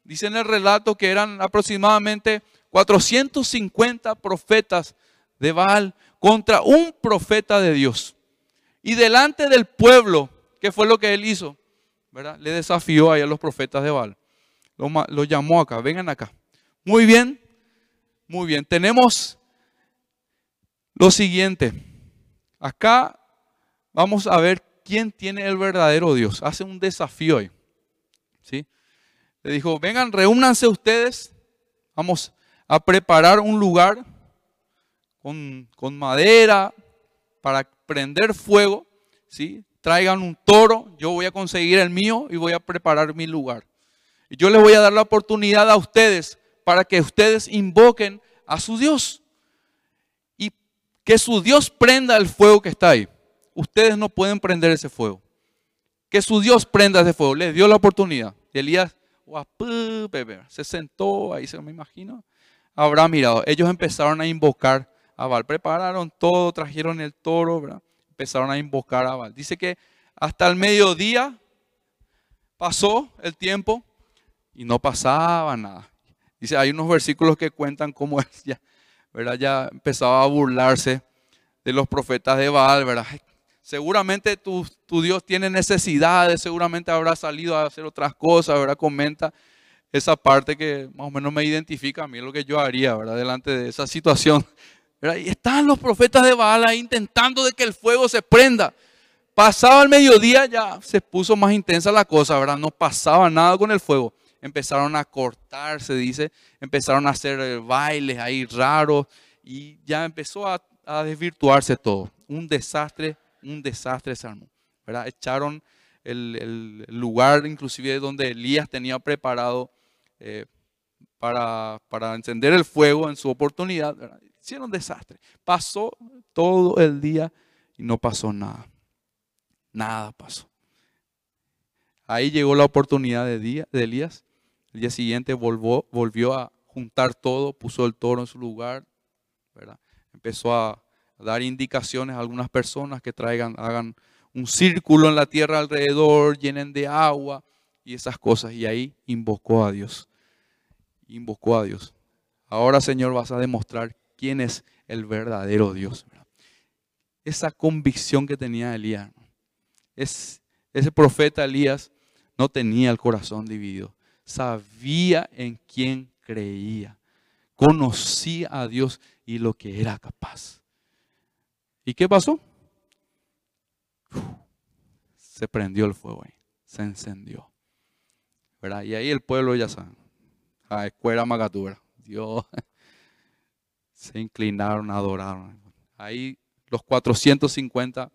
Dice 0.03 0.27
en 0.27 0.37
el 0.37 0.45
relato 0.45 0.97
que 0.97 1.11
eran 1.11 1.41
aproximadamente 1.41 2.43
450 2.71 4.15
profetas 4.17 4.95
de 5.39 5.53
Baal 5.53 5.95
contra 6.19 6.63
un 6.63 6.95
profeta 7.01 7.61
de 7.61 7.75
Dios. 7.75 8.17
Y 8.83 8.95
delante 8.95 9.49
del 9.49 9.67
pueblo, 9.67 10.31
¿qué 10.61 10.73
fue 10.73 10.87
lo 10.87 10.99
que 10.99 11.13
él 11.13 11.25
hizo? 11.25 11.57
¿Verdad? 12.13 12.39
Le 12.39 12.51
desafió 12.51 13.11
ahí 13.11 13.23
a 13.23 13.27
los 13.27 13.41
profetas 13.41 13.83
de 13.83 13.91
Baal. 13.91 14.17
Lo, 14.77 15.25
llamó 15.25 15.61
acá, 15.61 15.81
vengan 15.81 16.09
acá. 16.09 16.31
Muy 16.85 17.07
bien, 17.07 17.41
muy 18.29 18.47
bien. 18.47 18.65
Tenemos 18.65 19.39
lo 20.95 21.11
siguiente. 21.11 21.73
Acá 22.59 23.19
vamos 23.93 24.27
a 24.27 24.37
ver 24.39 24.63
quién 24.85 25.11
tiene 25.11 25.47
el 25.47 25.57
verdadero 25.57 26.15
Dios. 26.15 26.43
Hace 26.43 26.65
un 26.65 26.79
desafío 26.79 27.39
hoy. 27.39 27.51
¿sí? 28.43 28.67
Le 29.43 29.53
dijo, 29.53 29.79
vengan, 29.79 30.13
reúnanse 30.13 30.69
ustedes. 30.69 31.35
Vamos 31.95 32.33
a 32.69 32.79
preparar 32.79 33.41
un 33.41 33.59
lugar 33.59 34.05
con, 35.19 35.67
con 35.77 35.99
madera 35.99 36.75
para 37.41 37.65
prender 37.87 38.35
fuego. 38.35 38.87
¿sí? 39.29 39.65
Traigan 39.83 40.23
un 40.23 40.39
toro, 40.45 40.87
yo 40.97 41.11
voy 41.11 41.27
a 41.27 41.33
conseguir 41.33 41.81
el 41.81 41.91
mío 41.91 42.29
y 42.31 42.37
voy 42.37 42.53
a 42.53 42.61
preparar 42.61 43.15
mi 43.15 43.27
lugar. 43.27 43.67
Y 44.31 44.37
yo 44.37 44.49
les 44.49 44.63
voy 44.63 44.73
a 44.75 44.81
dar 44.81 44.93
la 44.93 45.03
oportunidad 45.03 45.69
a 45.69 45.77
ustedes 45.77 46.39
para 46.65 46.85
que 46.85 47.01
ustedes 47.01 47.49
invoquen 47.49 48.23
a 48.47 48.61
su 48.61 48.79
Dios. 48.79 49.23
Y 50.39 50.53
que 51.05 51.19
su 51.19 51.43
Dios 51.43 51.69
prenda 51.69 52.17
el 52.17 52.29
fuego 52.29 52.63
que 52.63 52.69
está 52.69 52.91
ahí. 52.91 53.09
Ustedes 53.55 53.99
no 53.99 54.09
pueden 54.09 54.39
prender 54.39 54.71
ese 54.71 54.89
fuego. 54.89 55.21
Que 56.09 56.23
su 56.23 56.41
Dios 56.41 56.65
prenda 56.65 57.01
ese 57.01 57.13
fuego. 57.13 57.35
Les 57.35 57.53
dio 57.53 57.67
la 57.67 57.77
oportunidad. 57.77 58.35
Y 58.55 58.61
Elías 58.61 58.97
se 60.49 60.65
sentó, 60.65 61.35
ahí 61.35 61.47
se 61.49 61.61
me 61.61 61.73
imagino. 61.73 62.25
Habrá 62.77 63.09
mirado. 63.09 63.43
Ellos 63.47 63.69
empezaron 63.69 64.21
a 64.21 64.27
invocar 64.27 64.89
a. 65.17 65.43
Prepararon 65.43 66.13
todo, 66.17 66.53
trajeron 66.53 67.01
el 67.01 67.13
toro, 67.13 67.83
empezaron 68.23 68.53
a 68.53 68.59
invocar 68.59 69.05
a 69.05 69.17
Baal. 69.17 69.35
Dice 69.35 69.57
que 69.57 69.77
hasta 70.15 70.47
el 70.47 70.55
mediodía 70.55 71.37
pasó 72.57 73.13
el 73.21 73.37
tiempo 73.37 73.85
y 74.55 74.65
no 74.65 74.79
pasaba 74.79 75.57
nada. 75.57 75.91
Dice, 76.39 76.57
hay 76.57 76.71
unos 76.71 76.89
versículos 76.89 77.37
que 77.37 77.51
cuentan 77.51 77.91
cómo 77.91 78.21
él 78.21 78.27
ya, 78.45 78.61
¿verdad? 79.13 79.35
ya 79.35 79.69
empezaba 79.73 80.23
a 80.23 80.27
burlarse 80.27 81.03
de 81.65 81.73
los 81.73 81.89
profetas 81.89 82.39
de 82.39 82.49
Baal, 82.49 82.85
¿verdad? 82.85 83.07
Seguramente 83.61 84.37
tu, 84.37 84.65
tu, 84.87 85.03
Dios 85.03 85.25
tiene 85.25 85.51
necesidades, 85.51 86.43
seguramente 86.43 86.93
habrá 86.93 87.17
salido 87.17 87.57
a 87.57 87.67
hacer 87.67 87.85
otras 87.85 88.15
cosas, 88.15 88.57
¿verdad? 88.57 88.77
Comenta 88.77 89.35
esa 89.91 90.15
parte 90.15 90.57
que 90.57 90.89
más 90.95 91.09
o 91.09 91.11
menos 91.11 91.33
me 91.33 91.45
identifica 91.45 92.05
a 92.05 92.09
mí, 92.09 92.21
lo 92.21 92.33
que 92.33 92.45
yo 92.45 92.61
haría, 92.61 92.95
¿verdad? 92.95 93.17
Delante 93.17 93.51
de 93.51 93.69
esa 93.69 93.89
situación. 93.89 94.47
Están 95.03 95.67
los 95.67 95.79
profetas 95.79 96.25
de 96.25 96.35
Baal 96.35 96.65
ahí 96.65 96.79
intentando 96.79 97.45
de 97.45 97.53
que 97.53 97.65
el 97.65 97.75
fuego 97.75 98.09
se 98.09 98.23
prenda. 98.23 98.73
Pasaba 99.35 99.83
el 99.83 99.89
mediodía, 99.89 100.47
ya 100.47 100.81
se 100.81 101.01
puso 101.01 101.35
más 101.35 101.53
intensa 101.53 101.91
la 101.91 102.05
cosa, 102.05 102.39
¿verdad? 102.39 102.57
No 102.57 102.71
pasaba 102.71 103.29
nada 103.29 103.59
con 103.59 103.71
el 103.71 103.81
fuego 103.81 104.15
empezaron 104.43 104.97
a 104.97 105.05
cortarse, 105.05 105.95
dice, 105.95 106.31
empezaron 106.61 107.07
a 107.07 107.11
hacer 107.11 107.41
eh, 107.41 107.59
bailes 107.59 108.19
ahí 108.19 108.45
raros 108.45 109.07
y 109.43 109.79
ya 109.85 110.05
empezó 110.05 110.47
a, 110.47 110.61
desvirtuarse 111.05 111.77
todo. 111.77 112.11
Un 112.27 112.49
desastre, 112.49 113.17
un 113.41 113.63
desastre 113.63 114.17
se 114.17 114.29
¿verdad? 114.85 115.07
Echaron 115.07 115.63
el, 116.03 116.85
lugar 116.89 117.47
inclusive 117.47 118.01
donde 118.01 118.33
Elías 118.33 118.69
tenía 118.69 118.99
preparado 118.99 119.71
eh, 120.19 120.45
para, 121.19 121.79
para, 121.89 122.17
encender 122.17 122.53
el 122.53 122.65
fuego 122.65 123.09
en 123.09 123.15
su 123.15 123.31
oportunidad. 123.31 123.97
Hicieron 124.43 124.71
desastre. 124.71 125.19
Pasó 125.45 125.97
todo 126.33 126.77
el 126.79 127.01
día 127.01 127.33
y 127.79 127.85
no 127.85 127.97
pasó 127.97 128.33
nada. 128.33 128.67
Nada 129.73 130.13
pasó. 130.13 130.51
Ahí 132.07 132.31
llegó 132.31 132.55
la 132.55 132.65
oportunidad 132.65 133.25
de, 133.25 133.39
de 133.39 133.67
Elías 133.73 134.25
el 134.73 134.81
día 134.81 134.91
siguiente 134.91 135.35
volvió 135.35 136.35
a 136.35 136.51
juntar 136.67 137.15
todo, 137.15 137.53
puso 137.53 137.85
el 137.85 137.95
toro 137.95 138.23
en 138.23 138.27
su 138.27 138.39
lugar, 138.39 138.87
¿verdad? 139.55 139.79
empezó 140.15 140.55
a 140.55 140.83
dar 141.19 141.43
indicaciones 141.43 142.17
a 142.17 142.21
algunas 142.21 142.49
personas 142.49 143.03
que 143.03 143.13
traigan, 143.13 143.55
hagan 143.59 143.95
un 144.35 144.47
círculo 144.47 145.09
en 145.09 145.15
la 145.15 145.27
tierra 145.27 145.59
alrededor, 145.59 146.39
llenen 146.39 146.73
de 146.73 146.87
agua 146.87 147.45
y 147.85 147.95
esas 147.95 148.17
cosas. 148.17 148.53
Y 148.53 148.65
ahí 148.65 148.95
invocó 149.05 149.65
a 149.67 149.73
Dios. 149.73 150.09
Invocó 151.07 151.59
a 151.59 151.65
Dios. 151.65 151.95
Ahora, 152.47 152.81
Señor, 152.81 153.13
vas 153.13 153.31
a 153.31 153.39
demostrar 153.39 153.95
quién 154.23 154.41
es 154.41 154.65
el 154.87 155.05
verdadero 155.05 155.73
Dios. 155.75 156.07
Esa 157.25 157.51
convicción 157.51 158.25
que 158.25 158.37
tenía 158.37 158.73
Elías. 158.73 159.11
Es, 159.97 160.41
ese 160.73 160.93
profeta 160.93 161.45
Elías 161.45 161.91
no 162.39 162.49
tenía 162.49 162.93
el 162.93 162.99
corazón 162.99 163.47
dividido 163.47 163.93
sabía 164.25 165.29
en 165.33 165.59
quién 165.67 166.13
creía, 166.21 166.99
conocía 167.57 168.49
a 168.51 168.69
Dios 168.69 169.01
y 169.25 169.39
lo 169.39 169.55
que 169.55 169.81
era 169.81 169.99
capaz. 169.99 170.63
¿Y 171.85 171.95
qué 171.95 172.09
pasó? 172.09 172.39
se 175.17 175.49
prendió 175.49 175.87
el 175.87 175.95
fuego 175.95 176.23
ahí, 176.25 176.35
se 176.65 176.83
encendió. 176.83 177.51
Y 178.63 178.95
ahí 178.95 179.11
el 179.11 179.21
pueblo 179.21 179.57
ya 179.57 179.69
sabe, 179.69 179.91
a 180.69 180.87
escuela 180.87 181.27
magatura, 181.27 181.83
Dios, 181.97 182.45
se 184.03 184.19
inclinaron, 184.19 184.91
adoraron. 184.91 185.61
Ahí 185.97 186.37
los 186.67 186.83
450 186.83 188.11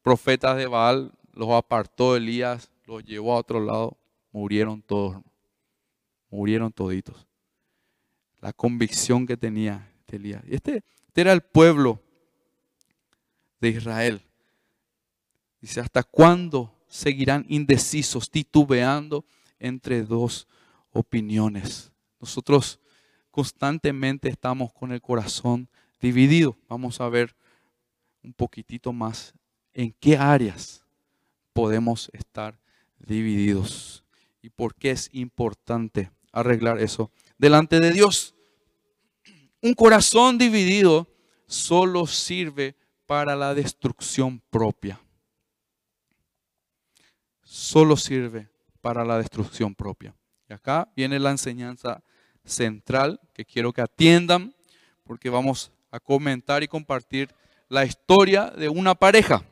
profetas 0.00 0.56
de 0.56 0.66
Baal 0.66 1.12
los 1.32 1.50
apartó 1.50 2.14
Elías, 2.14 2.70
los 2.86 3.02
llevó 3.04 3.34
a 3.34 3.38
otro 3.38 3.58
lado, 3.58 3.96
murieron 4.30 4.80
todos 4.82 5.20
murieron 6.30 6.72
toditos. 6.72 7.26
La 8.40 8.52
convicción 8.52 9.26
que 9.26 9.36
tenía 9.36 9.92
Elías. 10.08 10.42
Este, 10.48 10.84
este 11.06 11.20
era 11.20 11.32
el 11.32 11.42
pueblo 11.42 12.00
de 13.60 13.70
Israel. 13.70 14.22
Dice, 15.60 15.80
¿hasta 15.80 16.02
cuándo 16.02 16.74
seguirán 16.86 17.46
indecisos, 17.48 18.30
titubeando 18.30 19.24
entre 19.58 20.02
dos 20.02 20.46
opiniones? 20.90 21.92
Nosotros 22.20 22.78
constantemente 23.32 24.28
estamos 24.28 24.72
con 24.72 24.92
el 24.92 25.00
corazón 25.00 25.68
dividido. 26.00 26.56
Vamos 26.68 27.00
a 27.00 27.08
ver 27.08 27.34
un 28.22 28.32
poquitito 28.32 28.92
más 28.92 29.34
en 29.72 29.92
qué 29.98 30.16
áreas 30.16 30.84
podemos 31.52 32.10
estar 32.12 32.56
divididos. 32.98 33.98
y 34.44 34.50
por 34.50 34.74
qué 34.74 34.90
es 34.90 35.08
importante 35.12 36.10
arreglar 36.32 36.80
eso 36.80 37.12
delante 37.38 37.78
de 37.78 37.92
Dios. 37.92 38.34
Un 39.60 39.72
corazón 39.74 40.36
dividido 40.36 41.06
solo 41.46 42.08
sirve 42.08 42.74
para 43.06 43.36
la 43.36 43.54
destrucción 43.54 44.42
propia. 44.50 45.00
Solo 47.44 47.96
sirve 47.96 48.50
para 48.80 49.04
la 49.04 49.18
destrucción 49.18 49.76
propia. 49.76 50.12
Y 50.48 50.54
acá 50.54 50.90
viene 50.96 51.20
la 51.20 51.30
enseñanza 51.30 52.02
central 52.44 53.20
que 53.32 53.44
quiero 53.44 53.72
que 53.72 53.82
atiendan 53.82 54.54
porque 55.04 55.30
vamos 55.30 55.72
a 55.90 56.00
comentar 56.00 56.62
y 56.62 56.68
compartir 56.68 57.34
la 57.68 57.84
historia 57.84 58.50
de 58.50 58.68
una 58.68 58.94
pareja. 58.94 59.44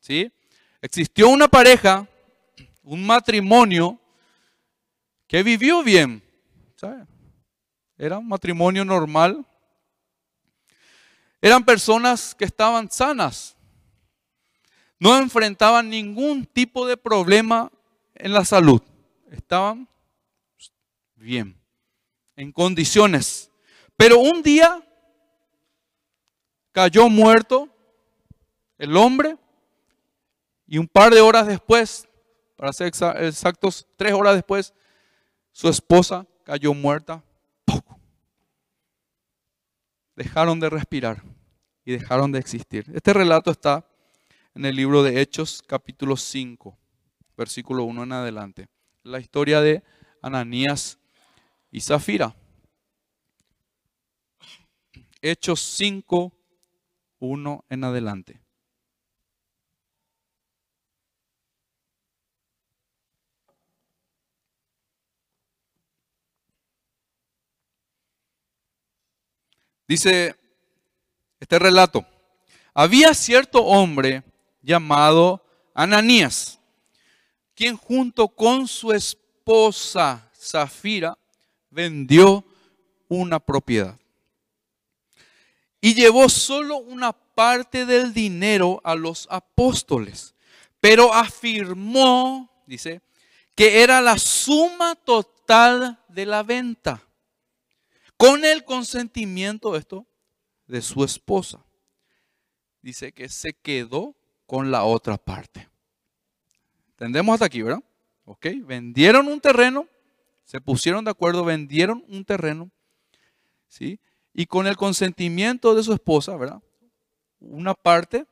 ¿Sí? 0.00 0.30
Existió 0.80 1.28
una 1.28 1.48
pareja, 1.48 2.06
un 2.82 3.06
matrimonio 3.06 3.98
que 5.26 5.42
vivió 5.42 5.82
bien. 5.82 6.22
Era 7.96 8.18
un 8.18 8.28
matrimonio 8.28 8.84
normal. 8.84 9.46
Eran 11.40 11.64
personas 11.64 12.34
que 12.34 12.44
estaban 12.44 12.90
sanas. 12.90 13.56
No 14.98 15.16
enfrentaban 15.18 15.88
ningún 15.88 16.46
tipo 16.46 16.86
de 16.86 16.96
problema 16.96 17.70
en 18.14 18.32
la 18.32 18.44
salud. 18.44 18.82
Estaban 19.30 19.88
bien, 21.14 21.58
en 22.36 22.52
condiciones. 22.52 23.50
Pero 23.96 24.18
un 24.18 24.42
día 24.42 24.82
cayó 26.72 27.08
muerto 27.08 27.68
el 28.78 28.96
hombre 28.96 29.36
y 30.66 30.78
un 30.78 30.88
par 30.88 31.12
de 31.14 31.20
horas 31.20 31.46
después, 31.46 32.08
para 32.56 32.72
ser 32.72 32.88
exactos, 32.88 33.86
tres 33.96 34.12
horas 34.12 34.34
después, 34.34 34.74
su 35.52 35.68
esposa 35.68 36.26
cayó 36.42 36.74
muerta. 36.74 37.22
Dejaron 40.16 40.60
de 40.60 40.70
respirar 40.70 41.22
y 41.84 41.92
dejaron 41.92 42.32
de 42.32 42.38
existir. 42.38 42.86
Este 42.94 43.12
relato 43.12 43.50
está 43.50 43.86
en 44.54 44.64
el 44.64 44.76
libro 44.76 45.02
de 45.02 45.20
Hechos 45.20 45.62
capítulo 45.66 46.16
5, 46.16 46.76
versículo 47.36 47.84
1 47.84 48.04
en 48.04 48.12
adelante. 48.12 48.68
La 49.02 49.18
historia 49.18 49.60
de 49.60 49.82
Ananías 50.22 50.98
y 51.74 51.80
Zafira. 51.80 52.32
Hechos 55.20 55.60
5, 55.60 56.32
1 57.18 57.64
en 57.68 57.84
adelante. 57.84 58.40
Dice 69.88 70.36
este 71.40 71.58
relato, 71.58 72.06
había 72.72 73.14
cierto 73.14 73.64
hombre 73.64 74.22
llamado 74.62 75.44
Ananías, 75.74 76.60
quien 77.56 77.76
junto 77.76 78.28
con 78.28 78.68
su 78.68 78.92
esposa 78.92 80.30
Zafira 80.36 81.18
vendió 81.74 82.44
una 83.08 83.40
propiedad 83.40 83.98
y 85.84 85.92
llevó 85.92 86.30
solo 86.30 86.78
una 86.78 87.12
parte 87.12 87.84
del 87.84 88.14
dinero 88.14 88.80
a 88.84 88.94
los 88.94 89.26
apóstoles, 89.30 90.34
pero 90.80 91.12
afirmó, 91.12 92.50
dice, 92.66 93.02
que 93.54 93.82
era 93.82 94.00
la 94.00 94.16
suma 94.16 94.94
total 94.94 96.02
de 96.08 96.24
la 96.24 96.42
venta 96.42 97.02
con 98.16 98.46
el 98.46 98.64
consentimiento 98.64 99.76
esto 99.76 100.06
de 100.66 100.80
su 100.80 101.04
esposa. 101.04 101.62
Dice 102.80 103.12
que 103.12 103.28
se 103.28 103.52
quedó 103.52 104.16
con 104.46 104.70
la 104.70 104.84
otra 104.84 105.18
parte. 105.18 105.68
¿Entendemos 106.92 107.34
hasta 107.34 107.44
aquí, 107.44 107.60
verdad? 107.60 107.84
Ok, 108.24 108.46
vendieron 108.62 109.28
un 109.28 109.38
terreno, 109.38 109.86
se 110.44 110.60
pusieron 110.60 111.04
de 111.04 111.10
acuerdo, 111.10 111.44
vendieron 111.44 112.04
un 112.08 112.24
terreno, 112.24 112.70
¿sí? 113.68 113.98
Y 114.32 114.46
con 114.46 114.66
el 114.66 114.76
consentimiento 114.76 115.74
de 115.74 115.82
su 115.82 115.92
esposa, 115.92 116.36
¿verdad? 116.36 116.62
Una 117.40 117.74
parte 117.74 118.26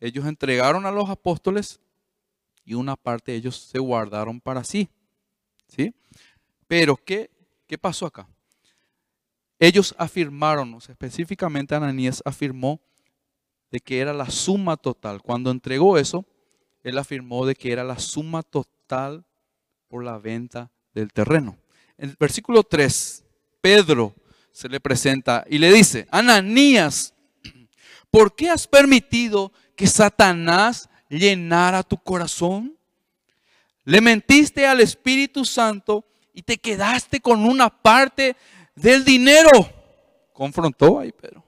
ellos 0.00 0.24
entregaron 0.26 0.86
a 0.86 0.90
los 0.90 1.10
apóstoles 1.10 1.80
y 2.64 2.74
una 2.74 2.96
parte 2.96 3.34
ellos 3.34 3.56
se 3.56 3.78
guardaron 3.78 4.40
para 4.40 4.64
sí, 4.64 4.88
¿sí? 5.68 5.94
Pero 6.66 6.96
¿qué, 6.96 7.30
qué 7.66 7.76
pasó 7.76 8.06
acá? 8.06 8.28
Ellos 9.58 9.94
afirmaron, 9.98 10.78
específicamente 10.88 11.74
Ananías 11.74 12.22
afirmó 12.24 12.80
de 13.70 13.80
que 13.80 14.00
era 14.00 14.14
la 14.14 14.30
suma 14.30 14.76
total. 14.76 15.20
Cuando 15.20 15.50
entregó 15.50 15.98
eso, 15.98 16.24
él 16.82 16.96
afirmó 16.96 17.44
de 17.44 17.54
que 17.54 17.72
era 17.72 17.84
la 17.84 17.98
suma 17.98 18.42
total 18.42 19.26
por 19.88 20.02
la 20.02 20.18
venta 20.18 20.70
del 20.94 21.12
terreno. 21.12 21.58
En 21.98 22.10
el 22.10 22.16
versículo 22.18 22.62
3, 22.62 23.24
Pedro 23.60 24.14
se 24.52 24.68
le 24.68 24.80
presenta 24.80 25.44
y 25.48 25.58
le 25.58 25.72
dice, 25.72 26.06
Ananías, 26.10 27.14
¿por 28.10 28.34
qué 28.34 28.50
has 28.50 28.66
permitido 28.66 29.52
que 29.76 29.86
Satanás 29.86 30.88
llenara 31.08 31.82
tu 31.82 31.96
corazón? 31.96 32.76
Le 33.84 34.00
mentiste 34.00 34.66
al 34.66 34.80
Espíritu 34.80 35.44
Santo 35.44 36.04
y 36.32 36.42
te 36.42 36.58
quedaste 36.58 37.20
con 37.20 37.44
una 37.44 37.70
parte 37.70 38.36
del 38.74 39.04
dinero. 39.04 39.50
Confrontó 40.32 40.98
ahí 40.98 41.12
Pedro. 41.12 41.44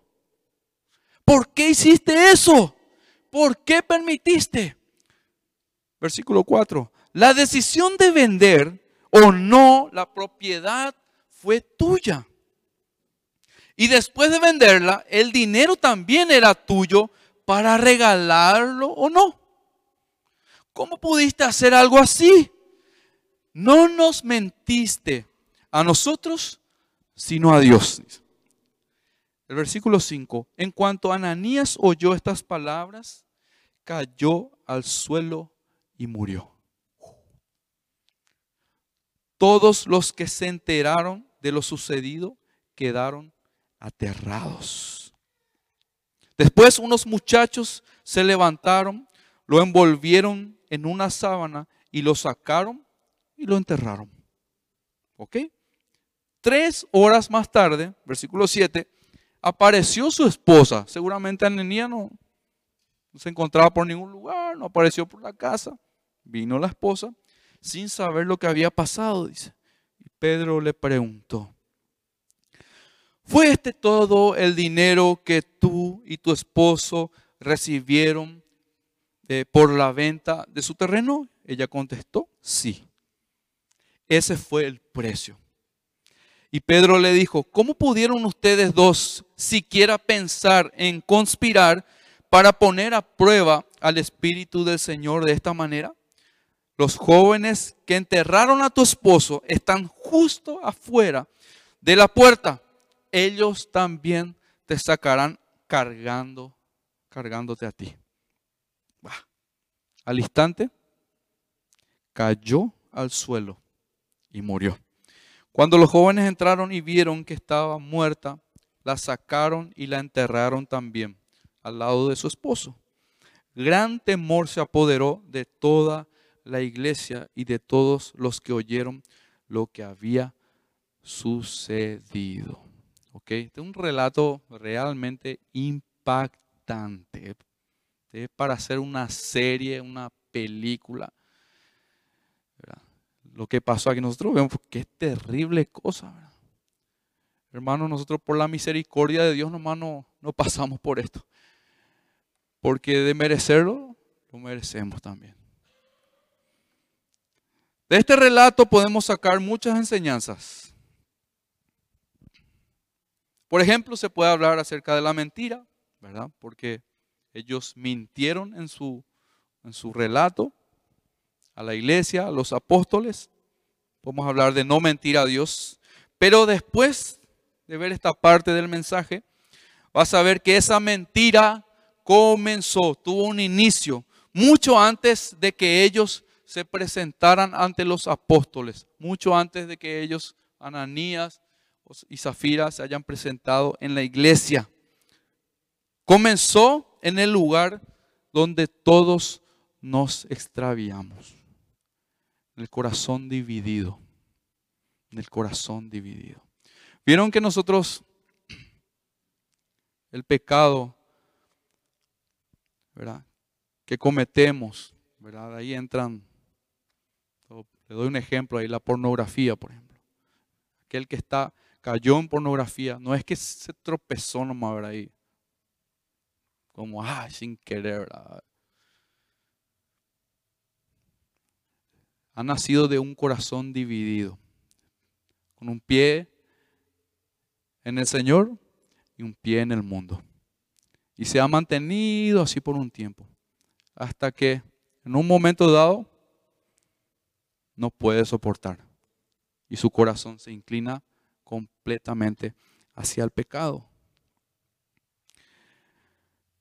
¿Por 1.24 1.48
qué 1.48 1.70
hiciste 1.70 2.30
eso? 2.30 2.74
¿Por 3.30 3.58
qué 3.58 3.82
permitiste? 3.82 4.76
Versículo 6.00 6.44
4. 6.44 6.92
La 7.12 7.32
decisión 7.32 7.96
de 7.96 8.10
vender 8.10 8.81
o 9.12 9.30
no 9.30 9.90
la 9.92 10.12
propiedad 10.12 10.94
fue 11.28 11.60
tuya. 11.60 12.26
Y 13.76 13.88
después 13.88 14.30
de 14.30 14.40
venderla, 14.40 15.04
el 15.08 15.32
dinero 15.32 15.76
también 15.76 16.30
era 16.30 16.54
tuyo 16.54 17.10
para 17.44 17.76
regalarlo 17.76 18.88
o 18.88 19.10
no. 19.10 19.38
¿Cómo 20.72 20.98
pudiste 20.98 21.44
hacer 21.44 21.74
algo 21.74 21.98
así? 21.98 22.50
No 23.52 23.88
nos 23.88 24.24
mentiste 24.24 25.26
a 25.70 25.84
nosotros 25.84 26.60
sino 27.14 27.52
a 27.52 27.60
Dios. 27.60 28.02
El 29.46 29.56
versículo 29.56 30.00
5, 30.00 30.48
en 30.56 30.70
cuanto 30.70 31.12
Ananías 31.12 31.76
oyó 31.78 32.14
estas 32.14 32.42
palabras, 32.42 33.26
cayó 33.84 34.50
al 34.64 34.84
suelo 34.84 35.52
y 35.98 36.06
murió. 36.06 36.51
Todos 39.42 39.88
los 39.88 40.12
que 40.12 40.28
se 40.28 40.46
enteraron 40.46 41.26
de 41.40 41.50
lo 41.50 41.62
sucedido 41.62 42.38
quedaron 42.76 43.34
aterrados. 43.80 45.12
Después 46.38 46.78
unos 46.78 47.04
muchachos 47.04 47.82
se 48.04 48.22
levantaron, 48.22 49.08
lo 49.46 49.60
envolvieron 49.60 50.56
en 50.70 50.86
una 50.86 51.10
sábana 51.10 51.66
y 51.90 52.02
lo 52.02 52.14
sacaron 52.14 52.86
y 53.36 53.46
lo 53.46 53.56
enterraron. 53.56 54.08
¿Ok? 55.16 55.38
Tres 56.40 56.86
horas 56.92 57.28
más 57.28 57.50
tarde, 57.50 57.92
versículo 58.04 58.46
7, 58.46 58.88
apareció 59.40 60.12
su 60.12 60.24
esposa. 60.24 60.84
Seguramente 60.86 61.44
Ananía 61.44 61.88
no, 61.88 62.12
no 63.12 63.18
se 63.18 63.28
encontraba 63.28 63.74
por 63.74 63.88
ningún 63.88 64.12
lugar, 64.12 64.56
no 64.56 64.66
apareció 64.66 65.04
por 65.04 65.20
la 65.20 65.32
casa. 65.32 65.76
Vino 66.22 66.60
la 66.60 66.68
esposa 66.68 67.12
sin 67.62 67.88
saber 67.88 68.26
lo 68.26 68.36
que 68.36 68.48
había 68.48 68.70
pasado, 68.70 69.28
dice. 69.28 69.54
Y 69.98 70.08
Pedro 70.18 70.60
le 70.60 70.74
preguntó, 70.74 71.54
¿fue 73.24 73.50
este 73.50 73.72
todo 73.72 74.36
el 74.36 74.54
dinero 74.54 75.22
que 75.24 75.40
tú 75.40 76.02
y 76.04 76.18
tu 76.18 76.32
esposo 76.32 77.10
recibieron 77.38 78.42
eh, 79.28 79.44
por 79.50 79.70
la 79.70 79.92
venta 79.92 80.44
de 80.48 80.60
su 80.60 80.74
terreno? 80.74 81.28
Ella 81.44 81.68
contestó, 81.68 82.28
sí. 82.40 82.84
Ese 84.08 84.36
fue 84.36 84.66
el 84.66 84.80
precio. 84.80 85.38
Y 86.50 86.60
Pedro 86.60 86.98
le 86.98 87.14
dijo, 87.14 87.44
¿cómo 87.44 87.74
pudieron 87.74 88.24
ustedes 88.26 88.74
dos 88.74 89.24
siquiera 89.36 89.96
pensar 89.96 90.70
en 90.76 91.00
conspirar 91.00 91.86
para 92.28 92.52
poner 92.52 92.92
a 92.92 93.00
prueba 93.00 93.64
al 93.80 93.98
Espíritu 93.98 94.64
del 94.64 94.78
Señor 94.78 95.24
de 95.24 95.32
esta 95.32 95.54
manera? 95.54 95.94
Los 96.76 96.96
jóvenes 96.96 97.76
que 97.86 97.96
enterraron 97.96 98.62
a 98.62 98.70
tu 98.70 98.82
esposo 98.82 99.42
están 99.46 99.86
justo 99.88 100.64
afuera 100.64 101.28
de 101.80 101.96
la 101.96 102.08
puerta. 102.08 102.62
Ellos 103.10 103.70
también 103.70 104.34
te 104.66 104.78
sacarán 104.78 105.38
cargando, 105.66 106.56
cargándote 107.08 107.66
a 107.66 107.72
ti. 107.72 107.94
Al 110.04 110.18
instante 110.18 110.70
cayó 112.12 112.72
al 112.90 113.10
suelo 113.10 113.58
y 114.30 114.42
murió. 114.42 114.78
Cuando 115.52 115.76
los 115.78 115.90
jóvenes 115.90 116.26
entraron 116.26 116.72
y 116.72 116.80
vieron 116.80 117.24
que 117.24 117.34
estaba 117.34 117.78
muerta, 117.78 118.38
la 118.84 118.96
sacaron 118.96 119.72
y 119.76 119.86
la 119.86 119.98
enterraron 119.98 120.66
también 120.66 121.16
al 121.62 121.78
lado 121.78 122.08
de 122.08 122.16
su 122.16 122.26
esposo. 122.26 122.74
Gran 123.54 124.00
temor 124.00 124.48
se 124.48 124.60
apoderó 124.60 125.22
de 125.26 125.44
toda 125.44 126.08
la 126.44 126.60
iglesia 126.60 127.30
y 127.34 127.44
de 127.44 127.58
todos 127.58 128.12
los 128.16 128.40
que 128.40 128.52
oyeron 128.52 129.02
lo 129.46 129.66
que 129.66 129.82
había 129.82 130.34
sucedido. 131.02 132.62
¿Ok? 133.12 133.32
Este 133.32 133.60
es 133.60 133.66
un 133.66 133.74
relato 133.74 134.42
realmente 134.48 135.40
impactante. 135.52 137.36
Es 138.12 138.28
para 138.36 138.54
hacer 138.54 138.78
una 138.78 139.08
serie, 139.08 139.80
una 139.80 140.10
película. 140.30 141.12
Lo 143.34 143.46
que 143.46 143.62
pasó 143.62 143.88
aquí, 143.88 144.00
nosotros 144.00 144.34
vemos 144.34 144.52
que 144.68 144.80
es 144.80 144.86
terrible 144.98 145.66
cosa. 145.66 146.30
Hermanos, 147.50 147.88
nosotros 147.88 148.20
por 148.22 148.36
la 148.36 148.48
misericordia 148.48 149.22
de 149.22 149.32
Dios 149.32 149.50
nomás 149.50 149.78
no, 149.78 150.06
no 150.20 150.32
pasamos 150.32 150.78
por 150.80 150.98
esto. 150.98 151.26
Porque 152.60 152.98
de 152.98 153.14
merecerlo, 153.14 153.96
lo 154.30 154.38
merecemos 154.38 155.00
también. 155.00 155.41
De 157.92 157.98
este 157.98 158.16
relato 158.16 158.64
podemos 158.64 159.04
sacar 159.04 159.38
muchas 159.38 159.76
enseñanzas. 159.76 160.74
Por 163.48 163.60
ejemplo, 163.60 163.98
se 163.98 164.08
puede 164.08 164.30
hablar 164.30 164.58
acerca 164.58 164.94
de 164.94 165.02
la 165.02 165.12
mentira, 165.12 165.66
¿verdad? 166.00 166.30
Porque 166.38 166.80
ellos 167.34 167.74
mintieron 167.76 168.54
en 168.54 168.68
su, 168.68 169.04
en 169.62 169.74
su 169.74 169.92
relato 169.92 170.54
a 171.54 171.62
la 171.62 171.74
iglesia, 171.74 172.28
a 172.28 172.30
los 172.30 172.54
apóstoles. 172.54 173.28
Podemos 174.00 174.26
hablar 174.26 174.54
de 174.54 174.64
no 174.64 174.80
mentir 174.80 175.18
a 175.18 175.26
Dios. 175.26 175.78
Pero 176.16 176.46
después 176.46 177.20
de 177.66 177.76
ver 177.76 177.92
esta 177.92 178.14
parte 178.14 178.52
del 178.52 178.68
mensaje, 178.68 179.22
vas 179.92 180.14
a 180.14 180.22
ver 180.22 180.40
que 180.40 180.56
esa 180.56 180.80
mentira 180.80 181.66
comenzó, 182.04 182.94
tuvo 182.94 183.24
un 183.24 183.38
inicio, 183.38 184.02
mucho 184.32 184.80
antes 184.80 185.36
de 185.38 185.54
que 185.54 185.84
ellos 185.84 186.24
se 186.52 186.66
presentaran 186.66 187.54
ante 187.54 187.82
los 187.82 188.06
apóstoles, 188.06 188.86
mucho 188.98 189.34
antes 189.34 189.66
de 189.66 189.78
que 189.78 190.02
ellos, 190.02 190.36
Ananías 190.58 191.40
y 192.10 192.18
Zafira, 192.18 192.70
se 192.70 192.82
hayan 192.82 193.02
presentado 193.02 193.74
en 193.80 193.94
la 193.94 194.02
iglesia. 194.02 194.68
Comenzó 196.04 196.98
en 197.00 197.18
el 197.18 197.32
lugar 197.32 197.80
donde 198.34 198.68
todos 198.68 199.42
nos 199.80 200.26
extraviamos, 200.26 201.34
en 202.54 202.64
el 202.64 202.68
corazón 202.68 203.30
dividido, 203.30 203.98
en 205.10 205.20
el 205.20 205.30
corazón 205.30 205.88
dividido. 205.88 206.46
Vieron 207.06 207.30
que 207.30 207.40
nosotros, 207.40 208.04
el 210.10 210.22
pecado, 210.22 210.94
¿verdad? 212.94 213.24
Que 213.86 213.96
cometemos, 213.96 214.94
¿verdad? 215.18 215.56
Ahí 215.56 215.72
entran 215.72 216.30
le 217.92 217.98
doy 217.98 218.06
un 218.06 218.16
ejemplo 218.16 218.58
ahí, 218.58 218.68
la 218.68 218.80
pornografía, 218.80 219.54
por 219.54 219.70
ejemplo. 219.70 220.00
Aquel 220.86 221.06
que 221.06 221.16
está, 221.16 221.52
cayó 221.82 222.18
en 222.18 222.26
pornografía, 222.26 222.98
no 222.98 223.14
es 223.14 223.22
que 223.22 223.36
se 223.36 223.74
tropezó 223.74 224.46
nomás 224.46 224.76
ver 224.76 224.84
ahí. 224.86 225.12
Como, 226.72 227.02
ah, 227.02 227.28
sin 227.28 227.54
querer, 227.58 228.08
Ha 232.34 232.42
nacido 232.42 232.88
de 232.88 232.98
un 232.98 233.14
corazón 233.14 233.74
dividido, 233.74 234.38
con 235.54 235.68
un 235.68 235.78
pie 235.78 236.32
en 237.84 237.98
el 237.98 238.06
Señor 238.06 238.58
y 239.18 239.22
un 239.22 239.34
pie 239.34 239.60
en 239.60 239.70
el 239.70 239.82
mundo. 239.82 240.22
Y 241.14 241.26
se 241.26 241.38
ha 241.38 241.46
mantenido 241.46 242.40
así 242.40 242.58
por 242.58 242.74
un 242.74 242.90
tiempo, 242.90 243.28
hasta 243.94 244.32
que 244.32 244.62
en 245.04 245.14
un 245.14 245.26
momento 245.26 245.70
dado 245.70 246.11
no 247.76 247.90
puede 247.90 248.24
soportar. 248.24 248.84
Y 249.68 249.76
su 249.76 249.90
corazón 249.90 250.38
se 250.38 250.52
inclina 250.52 251.02
completamente 251.44 252.54
hacia 252.94 253.24
el 253.24 253.30
pecado. 253.30 253.88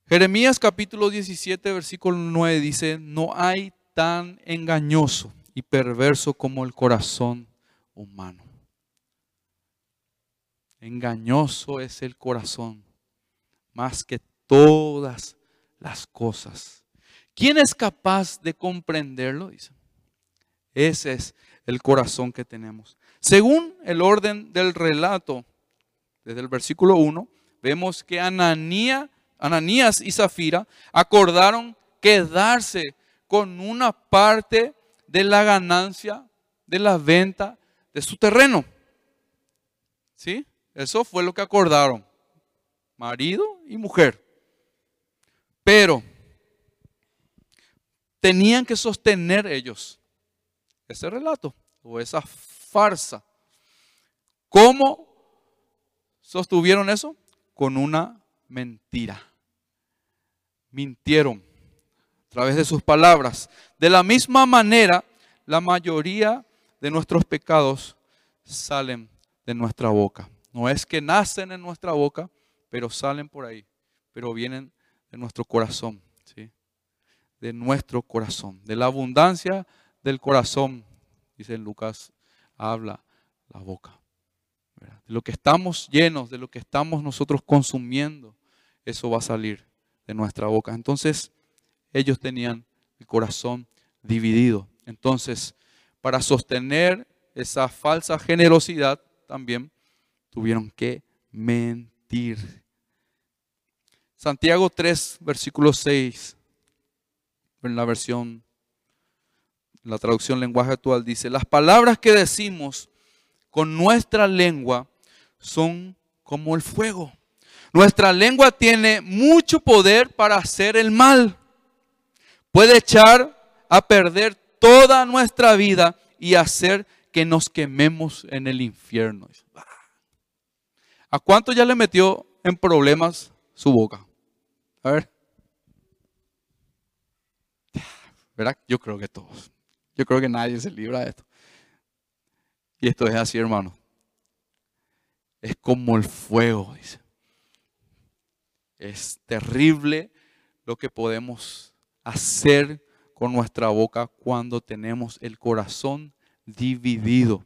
Jeremías 0.08 0.60
capítulo 0.60 1.10
17, 1.10 1.72
versículo 1.72 2.18
9 2.18 2.60
dice, 2.60 2.98
no 3.00 3.34
hay 3.34 3.74
tan 3.94 4.42
engañoso 4.44 5.34
y 5.54 5.62
perverso 5.62 6.34
como 6.34 6.66
el 6.66 6.74
corazón 6.74 7.48
humano. 7.94 8.44
Engañoso 10.80 11.80
es 11.80 12.02
el 12.02 12.18
corazón 12.18 12.84
más 13.74 14.04
que 14.04 14.20
todas 14.48 15.38
las 15.80 16.08
cosas. 16.08 16.84
¿Quién 17.36 17.58
es 17.58 17.74
capaz 17.74 18.42
de 18.42 18.54
comprenderlo? 18.54 19.50
Dice. 19.50 19.72
Ese 20.74 21.14
es 21.14 21.36
el 21.66 21.82
corazón 21.82 22.32
que 22.32 22.46
tenemos. 22.46 22.98
Según 23.20 23.76
el 23.84 24.02
orden 24.02 24.52
del 24.54 24.74
relato, 24.74 25.46
desde 26.24 26.42
el 26.42 26.48
versículo 26.48 26.96
1, 26.96 27.28
vemos 27.62 28.04
que 28.04 28.20
Ananías 28.20 29.10
y 30.02 30.12
Zafira 30.12 30.68
acordaron 30.92 31.76
quedarse 32.02 32.96
con 33.28 33.60
una 33.60 33.92
parte 33.92 34.74
de 35.08 35.24
la 35.24 35.44
ganancia 35.44 36.28
de 36.66 36.80
la 36.80 36.98
venta 36.98 37.58
de 37.94 38.02
su 38.02 38.18
terreno. 38.18 38.66
¿Sí? 40.16 40.46
Eso 40.74 41.04
fue 41.04 41.24
lo 41.24 41.34
que 41.34 41.42
acordaron. 41.42 42.06
Marido 42.98 43.44
y 43.66 43.78
mujer. 43.78 44.24
Pero 45.64 46.04
tenían 48.20 48.66
que 48.66 48.76
sostener 48.76 49.48
ellos 49.48 50.01
ese 50.92 51.10
relato 51.10 51.56
o 51.82 52.00
esa 52.00 52.22
farsa. 52.22 53.24
¿Cómo 54.50 55.08
sostuvieron 56.20 56.90
eso? 56.90 57.16
Con 57.54 57.78
una 57.78 58.22
mentira. 58.48 59.22
Mintieron 60.70 61.44
a 62.26 62.30
través 62.30 62.56
de 62.56 62.66
sus 62.66 62.82
palabras. 62.82 63.50
De 63.78 63.90
la 63.90 64.04
misma 64.04 64.46
manera, 64.46 65.04
la 65.46 65.60
mayoría 65.60 66.46
de 66.80 66.92
nuestros 66.92 67.26
pecados 67.26 67.98
salen 68.44 69.10
de 69.46 69.54
nuestra 69.54 69.90
boca. 69.90 70.30
No 70.54 70.70
es 70.70 70.86
que 70.86 71.02
nacen 71.02 71.52
en 71.52 71.62
nuestra 71.62 71.94
boca, 71.94 72.30
pero 72.70 72.90
salen 72.90 73.28
por 73.30 73.46
ahí, 73.46 73.66
pero 74.12 74.34
vienen 74.34 74.72
de 75.12 75.18
nuestro 75.18 75.44
corazón, 75.44 76.02
¿sí? 76.24 76.50
De 77.40 77.54
nuestro 77.54 78.02
corazón, 78.02 78.62
de 78.64 78.76
la 78.76 78.86
abundancia 78.86 79.66
del 80.04 80.20
corazón, 80.20 80.84
dice 81.38 81.58
Lucas, 81.58 82.12
habla 82.58 83.04
la 83.50 83.60
boca. 83.60 84.00
De 84.80 84.88
lo 85.14 85.22
que 85.22 85.32
estamos 85.32 85.88
llenos, 85.90 86.30
de 86.30 86.38
lo 86.38 86.50
que 86.50 86.60
estamos 86.60 87.04
nosotros 87.04 87.42
consumiendo, 87.46 88.36
eso 88.86 89.10
va 89.10 89.20
a 89.20 89.22
salir 89.22 89.66
de 90.08 90.14
nuestra 90.14 90.48
boca. 90.48 90.74
Entonces, 90.74 91.32
ellos 91.94 92.20
tenían 92.20 92.66
el 93.00 93.06
corazón 93.06 93.68
dividido. 94.02 94.68
Entonces, 94.86 95.56
para 96.02 96.22
sostener 96.22 97.08
esa 97.36 97.68
falsa 97.68 98.18
generosidad, 98.18 99.00
también 99.28 99.72
tuvieron 100.30 100.72
que 100.72 101.04
mentir. 101.32 102.64
Santiago 104.16 104.70
3, 104.70 105.18
versículo 105.22 105.74
6, 105.74 106.38
en 107.64 107.76
la 107.76 107.86
versión 107.86 108.44
la 109.84 109.98
traducción 109.98 110.40
lenguaje 110.40 110.72
actual 110.72 111.04
dice, 111.04 111.30
las 111.30 111.46
palabras 111.46 111.98
que 111.98 112.12
decimos 112.12 112.90
con 113.50 113.76
nuestra 113.76 114.28
lengua 114.28 114.88
son 115.40 115.96
como 116.24 116.56
el 116.56 116.62
fuego. 116.62 117.12
Nuestra 117.74 118.14
lengua 118.14 118.52
tiene 118.52 119.02
mucho 119.02 119.60
poder 119.60 120.10
para 120.10 120.36
hacer 120.36 120.76
el 120.78 120.92
mal. 120.92 121.38
Puede 122.52 122.78
echar 122.78 123.64
a 123.70 123.82
perder 123.82 124.36
toda 124.60 125.06
nuestra 125.06 125.56
vida 125.56 125.98
y 126.20 126.36
hacer 126.36 126.86
que 127.12 127.26
nos 127.26 127.50
quememos 127.50 128.28
en 128.30 128.48
el 128.48 128.62
infierno. 128.62 129.30
¿A 131.10 131.20
cuánto 131.20 131.52
ya 131.52 131.66
le 131.66 131.76
metió 131.76 132.26
en 132.44 132.56
problemas 132.56 133.34
su 133.54 133.72
boca? 133.72 134.06
A 134.84 134.92
ver. 134.92 135.12
¿Verdad? 138.36 138.58
Yo 138.68 138.80
creo 138.80 138.98
que 138.98 139.08
todos. 139.08 139.52
Yo 139.96 140.06
creo 140.06 140.22
que 140.22 140.30
nadie 140.30 140.60
se 140.60 140.72
libra 140.72 141.00
de 141.02 141.10
esto. 141.10 141.24
Y 142.80 142.88
esto 142.88 143.08
es 143.08 143.16
así, 143.16 143.38
hermano. 143.38 143.78
Es 145.42 145.56
como 145.56 145.98
el 145.98 146.04
fuego, 146.04 146.74
dice. 146.76 147.00
Es 148.78 149.20
terrible 149.26 150.12
lo 150.66 150.76
que 150.76 150.90
podemos 150.90 151.74
hacer 152.04 152.84
con 153.14 153.34
nuestra 153.34 153.68
boca 153.70 154.08
cuando 154.08 154.62
tenemos 154.62 155.20
el 155.22 155.38
corazón 155.38 156.14
dividido. 156.46 157.46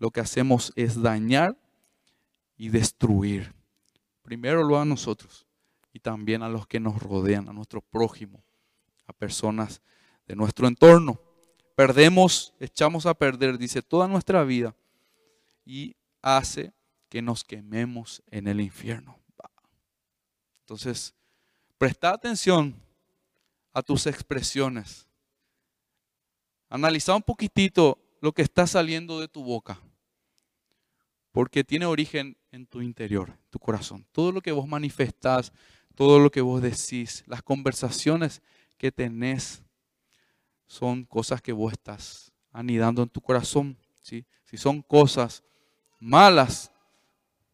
lo 0.00 0.12
que 0.12 0.20
hacemos 0.20 0.72
es 0.76 1.02
dañar 1.02 1.58
y 2.56 2.68
destruir. 2.68 3.52
Primero 4.22 4.62
lo 4.62 4.78
a 4.78 4.84
nosotros 4.84 5.48
y 5.92 5.98
también 5.98 6.42
a 6.42 6.48
los 6.48 6.68
que 6.68 6.78
nos 6.78 7.02
rodean, 7.02 7.48
a 7.48 7.52
nuestro 7.52 7.80
prójimo, 7.80 8.44
a 9.06 9.12
personas 9.12 9.82
de 10.26 10.36
nuestro 10.36 10.68
entorno. 10.68 11.27
Perdemos, 11.78 12.52
echamos 12.58 13.06
a 13.06 13.14
perder, 13.14 13.56
dice, 13.56 13.82
toda 13.82 14.08
nuestra 14.08 14.42
vida 14.42 14.74
y 15.64 15.94
hace 16.20 16.72
que 17.08 17.22
nos 17.22 17.44
quememos 17.44 18.20
en 18.32 18.48
el 18.48 18.60
infierno. 18.60 19.16
Entonces, 20.62 21.14
presta 21.78 22.10
atención 22.10 22.74
a 23.72 23.80
tus 23.80 24.08
expresiones. 24.08 25.06
Analiza 26.68 27.14
un 27.14 27.22
poquitito 27.22 27.96
lo 28.20 28.32
que 28.32 28.42
está 28.42 28.66
saliendo 28.66 29.20
de 29.20 29.28
tu 29.28 29.44
boca, 29.44 29.80
porque 31.30 31.62
tiene 31.62 31.86
origen 31.86 32.36
en 32.50 32.66
tu 32.66 32.82
interior, 32.82 33.38
tu 33.50 33.60
corazón. 33.60 34.04
Todo 34.10 34.32
lo 34.32 34.40
que 34.40 34.50
vos 34.50 34.66
manifestás, 34.66 35.52
todo 35.94 36.18
lo 36.18 36.28
que 36.32 36.40
vos 36.40 36.60
decís, 36.60 37.22
las 37.28 37.40
conversaciones 37.40 38.42
que 38.78 38.90
tenés, 38.90 39.62
son 40.68 41.04
cosas 41.04 41.42
que 41.42 41.52
vos 41.52 41.72
estás 41.72 42.30
anidando 42.52 43.02
en 43.02 43.08
tu 43.08 43.20
corazón. 43.20 43.76
¿sí? 44.02 44.24
Si 44.44 44.56
son 44.56 44.82
cosas 44.82 45.42
malas, 45.98 46.70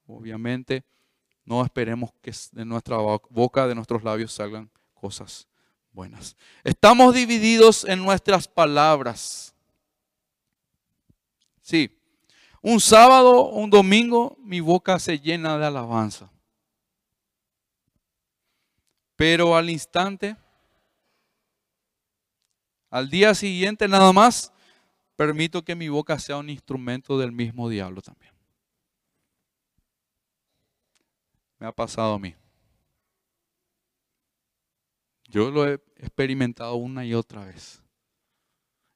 obviamente 0.07 0.85
no 1.45 1.65
esperemos 1.65 2.11
que 2.21 2.33
de 2.53 2.65
nuestra 2.65 2.99
boca, 3.31 3.67
de 3.67 3.75
nuestros 3.75 4.03
labios 4.03 4.33
salgan 4.33 4.71
cosas 4.93 5.49
buenas. 5.93 6.37
Estamos 6.65 7.15
divididos 7.15 7.85
en 7.85 8.03
nuestras 8.03 8.49
palabras. 8.49 9.55
Sí, 11.63 11.97
un 12.61 12.81
sábado, 12.81 13.49
un 13.51 13.71
domingo, 13.71 14.37
mi 14.41 14.61
boca 14.61 14.99
se 14.99 15.19
llena 15.19 15.57
de 15.57 15.67
alabanza. 15.67 16.31
Pero 19.17 19.57
al 19.57 19.71
instante, 19.71 20.37
al 22.95 23.11
día 23.11 23.35
siguiente 23.35 23.89
nada 23.89 24.13
más, 24.13 24.53
permito 25.17 25.65
que 25.65 25.75
mi 25.75 25.89
boca 25.89 26.17
sea 26.17 26.37
un 26.37 26.49
instrumento 26.49 27.19
del 27.19 27.33
mismo 27.33 27.69
diablo 27.69 28.01
también. 28.01 28.33
Me 31.59 31.67
ha 31.67 31.73
pasado 31.73 32.15
a 32.15 32.19
mí. 32.21 32.37
Yo 35.25 35.51
lo 35.51 35.69
he 35.69 35.75
experimentado 35.97 36.77
una 36.77 37.05
y 37.05 37.15
otra 37.15 37.45
vez. 37.45 37.83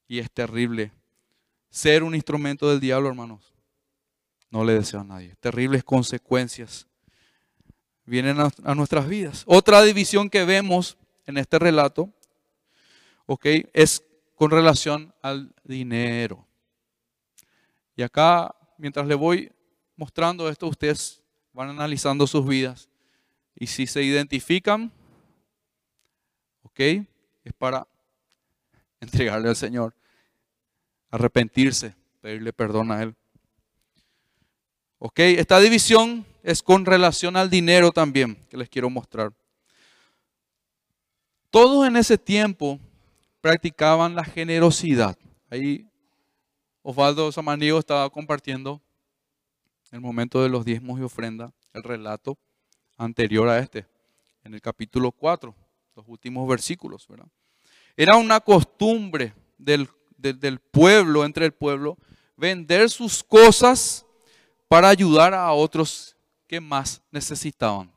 Y 0.07 0.21
es 0.21 0.31
terrible 0.31 0.93
ser 1.69 2.05
un 2.05 2.15
instrumento 2.15 2.71
del 2.71 2.79
diablo, 2.79 3.09
hermanos. 3.09 3.53
No 4.49 4.63
le 4.63 4.75
deseo 4.75 5.01
a 5.01 5.05
nadie. 5.05 5.35
Terribles 5.41 5.83
consecuencias 5.83 6.87
vienen 8.05 8.37
a, 8.39 8.75
nuestras 8.77 9.09
vidas. 9.09 9.43
Otra 9.45 9.83
división 9.83 10.31
que 10.31 10.45
vemos 10.45 10.97
en 11.27 11.37
este 11.37 11.59
relato, 11.59 12.13
ok, 13.29 13.47
es 13.75 14.03
con 14.35 14.51
relación 14.51 15.15
al 15.21 15.55
dinero. 15.63 16.47
Y 17.95 18.03
acá, 18.03 18.55
mientras 18.79 19.07
le 19.07 19.15
voy 19.15 19.53
mostrando 19.97 20.49
esto, 20.49 20.67
ustedes 20.67 21.23
van 21.53 21.69
analizando 21.69 22.27
sus 22.27 22.47
vidas. 22.47 22.89
Y 23.55 23.67
si 23.67 23.87
se 23.87 24.03
identifican, 24.03 24.91
ok, 26.63 26.81
es 27.45 27.53
para 27.59 27.87
entregarle 29.01 29.51
al 29.51 29.57
Señor, 29.57 29.95
arrepentirse, 31.11 31.95
pedirle 32.23 32.55
perdón 32.55 32.93
a 32.93 33.03
Él. 33.03 33.15
Ok, 34.99 35.19
esta 35.21 35.61
división 35.61 36.25
es 36.43 36.63
con 36.63 36.87
relación 36.87 37.37
al 37.37 37.51
dinero 37.51 37.93
también, 37.93 38.37
que 38.49 38.57
les 38.57 38.71
quiero 38.71 38.89
mostrar. 38.89 39.35
Todos 41.51 41.87
en 41.87 41.97
ese 41.97 42.17
tiempo 42.17 42.81
practicaban 43.49 44.15
la 44.15 44.25
generosidad. 44.25 45.17
Ahí 45.49 45.89
Osvaldo 46.83 47.33
Samaniego 47.33 47.79
estaba 47.79 48.11
compartiendo 48.11 48.83
el 49.91 50.03
momento 50.03 50.43
de 50.43 50.51
los 50.51 50.67
diezmos 50.67 51.01
y 51.01 51.03
ofrenda, 51.03 51.51
el 51.73 51.83
relato 51.83 52.37
anterior 52.99 53.49
a 53.49 53.59
este, 53.59 53.87
en 54.45 54.53
el 54.53 54.61
capítulo 54.61 55.13
4, 55.13 55.55
los 55.97 56.07
últimos 56.09 56.47
versículos. 56.47 57.09
¿verdad? 57.09 57.27
Era 57.97 58.17
una 58.17 58.39
costumbre 58.39 59.33
del, 59.57 59.89
del 60.19 60.59
pueblo, 60.59 61.25
entre 61.25 61.47
el 61.47 61.53
pueblo, 61.53 61.97
vender 62.37 62.91
sus 62.91 63.25
cosas 63.25 64.05
para 64.69 64.91
ayudar 64.91 65.33
a 65.33 65.51
otros 65.53 66.15
que 66.47 66.61
más 66.61 67.01
necesitaban. 67.11 67.91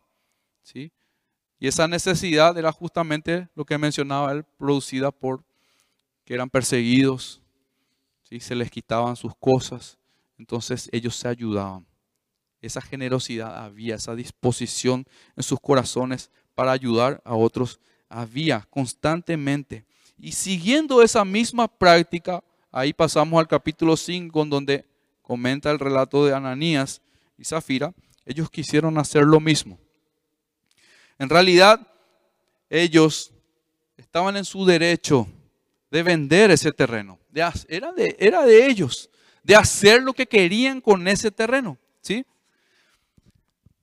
¿sí? 0.63 0.93
Y 1.61 1.67
esa 1.67 1.87
necesidad 1.87 2.57
era 2.57 2.71
justamente 2.71 3.47
lo 3.53 3.63
que 3.63 3.77
mencionaba 3.77 4.31
él, 4.31 4.43
producida 4.57 5.11
por 5.11 5.43
que 6.25 6.33
eran 6.33 6.49
perseguidos, 6.49 7.39
¿sí? 8.23 8.39
se 8.39 8.55
les 8.55 8.71
quitaban 8.71 9.15
sus 9.15 9.35
cosas, 9.35 9.99
entonces 10.39 10.89
ellos 10.91 11.15
se 11.15 11.27
ayudaban. 11.27 11.85
Esa 12.63 12.81
generosidad 12.81 13.63
había, 13.63 13.93
esa 13.93 14.15
disposición 14.15 15.05
en 15.35 15.43
sus 15.43 15.59
corazones 15.59 16.31
para 16.55 16.71
ayudar 16.71 17.21
a 17.23 17.35
otros 17.35 17.79
había 18.09 18.67
constantemente. 18.71 19.85
Y 20.17 20.31
siguiendo 20.31 21.03
esa 21.03 21.23
misma 21.23 21.67
práctica, 21.67 22.43
ahí 22.71 22.91
pasamos 22.91 23.39
al 23.39 23.47
capítulo 23.47 23.95
5, 23.95 24.45
donde 24.45 24.83
comenta 25.21 25.69
el 25.69 25.77
relato 25.77 26.25
de 26.25 26.33
Ananías 26.33 27.03
y 27.37 27.45
Zafira, 27.45 27.93
ellos 28.25 28.49
quisieron 28.49 28.97
hacer 28.97 29.25
lo 29.25 29.39
mismo. 29.39 29.77
En 31.21 31.29
realidad, 31.29 31.79
ellos 32.67 33.31
estaban 33.95 34.37
en 34.37 34.43
su 34.43 34.65
derecho 34.65 35.27
de 35.91 36.01
vender 36.01 36.49
ese 36.49 36.71
terreno. 36.71 37.19
era, 37.67 37.91
de, 37.91 38.15
era 38.17 38.43
de 38.43 38.65
ellos, 38.65 39.07
de 39.43 39.55
hacer 39.55 40.01
lo 40.01 40.13
que 40.13 40.25
querían 40.25 40.81
con 40.81 41.07
ese 41.07 41.29
terreno. 41.29 41.77
¿sí? 42.01 42.25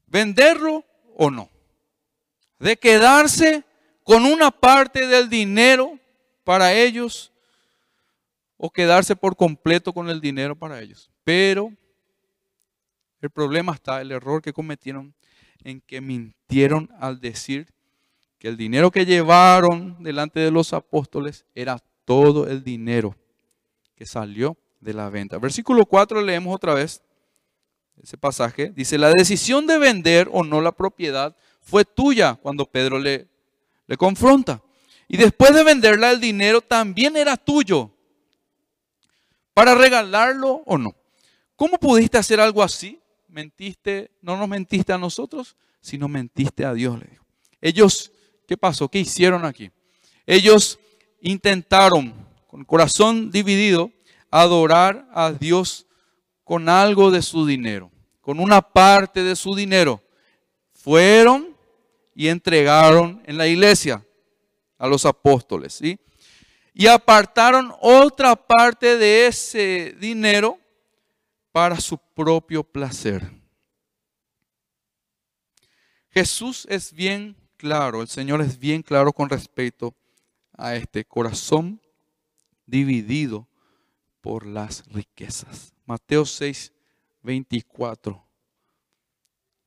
Venderlo 0.08 0.84
o 1.14 1.30
no. 1.30 1.48
De 2.58 2.76
quedarse 2.76 3.62
con 4.02 4.26
una 4.26 4.50
parte 4.50 5.06
del 5.06 5.28
dinero 5.28 5.96
para 6.42 6.72
ellos 6.72 7.30
o 8.56 8.68
quedarse 8.68 9.14
por 9.14 9.36
completo 9.36 9.92
con 9.92 10.10
el 10.10 10.20
dinero 10.20 10.56
para 10.56 10.80
ellos. 10.80 11.08
Pero 11.22 11.72
el 13.20 13.30
problema 13.30 13.74
está, 13.74 14.00
el 14.00 14.10
error 14.10 14.42
que 14.42 14.52
cometieron 14.52 15.14
en 15.68 15.82
que 15.82 16.00
mintieron 16.00 16.90
al 16.98 17.20
decir 17.20 17.68
que 18.38 18.48
el 18.48 18.56
dinero 18.56 18.90
que 18.90 19.04
llevaron 19.04 20.02
delante 20.02 20.40
de 20.40 20.50
los 20.50 20.72
apóstoles 20.72 21.44
era 21.54 21.78
todo 22.04 22.48
el 22.48 22.64
dinero 22.64 23.14
que 23.94 24.06
salió 24.06 24.56
de 24.80 24.94
la 24.94 25.10
venta. 25.10 25.38
Versículo 25.38 25.84
4 25.84 26.22
leemos 26.22 26.54
otra 26.54 26.72
vez 26.72 27.02
ese 28.02 28.16
pasaje. 28.16 28.72
Dice, 28.74 28.96
la 28.96 29.10
decisión 29.10 29.66
de 29.66 29.76
vender 29.76 30.30
o 30.32 30.42
no 30.42 30.60
la 30.62 30.72
propiedad 30.72 31.36
fue 31.60 31.84
tuya 31.84 32.36
cuando 32.36 32.64
Pedro 32.64 32.98
le, 32.98 33.28
le 33.86 33.96
confronta. 33.96 34.62
Y 35.06 35.16
después 35.16 35.54
de 35.54 35.64
venderla, 35.64 36.10
el 36.12 36.20
dinero 36.20 36.60
también 36.62 37.16
era 37.16 37.36
tuyo. 37.36 37.90
Para 39.52 39.74
regalarlo 39.74 40.62
o 40.64 40.78
no. 40.78 40.94
¿Cómo 41.56 41.78
pudiste 41.78 42.16
hacer 42.16 42.40
algo 42.40 42.62
así? 42.62 43.00
Mentiste, 43.28 44.10
no 44.22 44.36
nos 44.36 44.48
mentiste 44.48 44.92
a 44.92 44.98
nosotros, 44.98 45.56
sino 45.80 46.08
mentiste 46.08 46.64
a 46.64 46.72
Dios, 46.74 46.98
le 46.98 47.06
dijo. 47.06 47.24
Ellos, 47.60 48.12
¿qué 48.46 48.56
pasó? 48.56 48.88
¿Qué 48.88 48.98
hicieron 48.98 49.44
aquí? 49.44 49.70
Ellos 50.26 50.78
intentaron, 51.20 52.14
con 52.46 52.64
corazón 52.64 53.30
dividido, 53.30 53.92
adorar 54.30 55.08
a 55.12 55.32
Dios 55.32 55.86
con 56.44 56.68
algo 56.68 57.10
de 57.10 57.22
su 57.22 57.46
dinero, 57.46 57.90
con 58.20 58.40
una 58.40 58.62
parte 58.62 59.22
de 59.22 59.36
su 59.36 59.54
dinero. 59.54 60.02
Fueron 60.72 61.56
y 62.14 62.28
entregaron 62.28 63.22
en 63.26 63.36
la 63.36 63.46
iglesia 63.46 64.04
a 64.78 64.86
los 64.86 65.04
apóstoles, 65.04 65.74
¿sí? 65.74 65.98
Y 66.72 66.86
apartaron 66.86 67.72
otra 67.80 68.36
parte 68.36 68.96
de 68.96 69.26
ese 69.26 69.96
dinero 69.98 70.58
para 71.58 71.80
su 71.80 71.98
propio 71.98 72.62
placer. 72.62 73.28
Jesús 76.08 76.64
es 76.70 76.92
bien 76.92 77.36
claro, 77.56 78.00
el 78.00 78.06
Señor 78.06 78.40
es 78.42 78.60
bien 78.60 78.80
claro 78.80 79.12
con 79.12 79.28
respecto 79.28 79.92
a 80.56 80.76
este 80.76 81.04
corazón 81.04 81.80
dividido 82.64 83.48
por 84.20 84.46
las 84.46 84.86
riquezas. 84.86 85.74
Mateo 85.84 86.24
6, 86.24 86.72
24. 87.24 88.24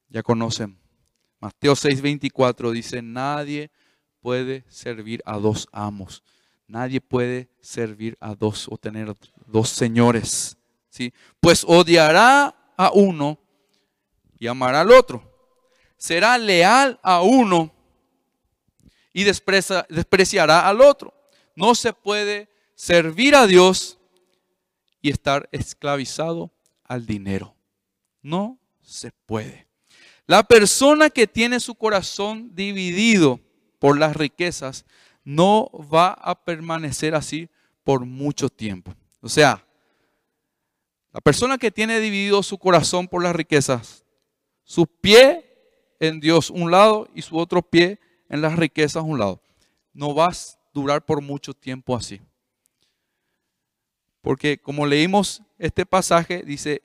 Ya 0.08 0.24
conocen. 0.24 0.80
Mateo 1.42 1.76
6, 1.76 2.02
24 2.02 2.72
dice, 2.72 3.02
nadie 3.02 3.70
puede 4.22 4.64
servir 4.70 5.22
a 5.26 5.38
dos 5.38 5.68
amos. 5.74 6.24
Nadie 6.68 7.02
puede 7.02 7.50
servir 7.60 8.18
a 8.22 8.34
dos 8.34 8.70
o 8.72 8.78
tener 8.78 9.14
dos 9.46 9.68
señores. 9.68 10.58
¿Sí? 10.92 11.12
Pues 11.40 11.64
odiará 11.68 12.56
a 12.78 12.92
uno 12.92 13.40
y 14.38 14.46
amará 14.46 14.82
al 14.82 14.92
otro. 14.92 15.24
Será 15.98 16.38
leal 16.38 17.00
a 17.02 17.22
uno 17.22 17.74
y 19.14 19.24
despreciará 19.24 20.68
al 20.68 20.82
otro. 20.82 21.14
No 21.56 21.74
se 21.74 21.94
puede 21.94 22.50
servir 22.76 23.36
a 23.36 23.48
Dios 23.48 23.98
y 25.02 25.10
estar 25.10 25.50
esclavizado 25.52 26.52
al 26.84 27.06
dinero. 27.06 27.56
No 28.22 28.60
se 28.82 29.12
puede. 29.12 29.68
La 30.28 30.44
persona 30.44 31.10
que 31.10 31.28
tiene 31.28 31.60
su 31.60 31.76
corazón 31.76 32.54
dividido 32.54 33.40
por 33.80 33.98
las 33.98 34.16
riquezas 34.16 34.86
no 35.24 35.70
va 35.72 36.12
a 36.14 36.44
permanecer 36.44 37.16
así 37.16 37.50
por 37.84 38.06
mucho 38.06 38.50
tiempo. 38.50 38.94
O 39.22 39.30
sea, 39.30 39.66
la 41.12 41.22
persona 41.22 41.58
que 41.58 41.72
tiene 41.72 42.00
dividido 42.00 42.42
su 42.44 42.58
corazón 42.58 43.08
por 43.08 43.24
las 43.24 43.36
riquezas, 43.36 44.06
su 44.64 44.88
pie 44.88 45.46
en 46.00 46.20
Dios 46.20 46.50
un 46.50 46.72
lado 46.72 47.10
y 47.14 47.22
su 47.22 47.38
otro 47.38 47.62
pie 47.62 48.00
en 48.30 48.42
las 48.42 48.56
riquezas 48.56 49.04
un 49.04 49.20
lado, 49.20 49.42
no 49.94 50.16
va 50.16 50.28
a 50.28 50.36
durar 50.74 51.06
por 51.06 51.22
mucho 51.22 51.54
tiempo 51.54 51.96
así. 51.96 52.22
Porque 54.22 54.58
como 54.58 54.86
leímos 54.86 55.42
este 55.58 55.86
pasaje, 55.86 56.44
dice, 56.44 56.82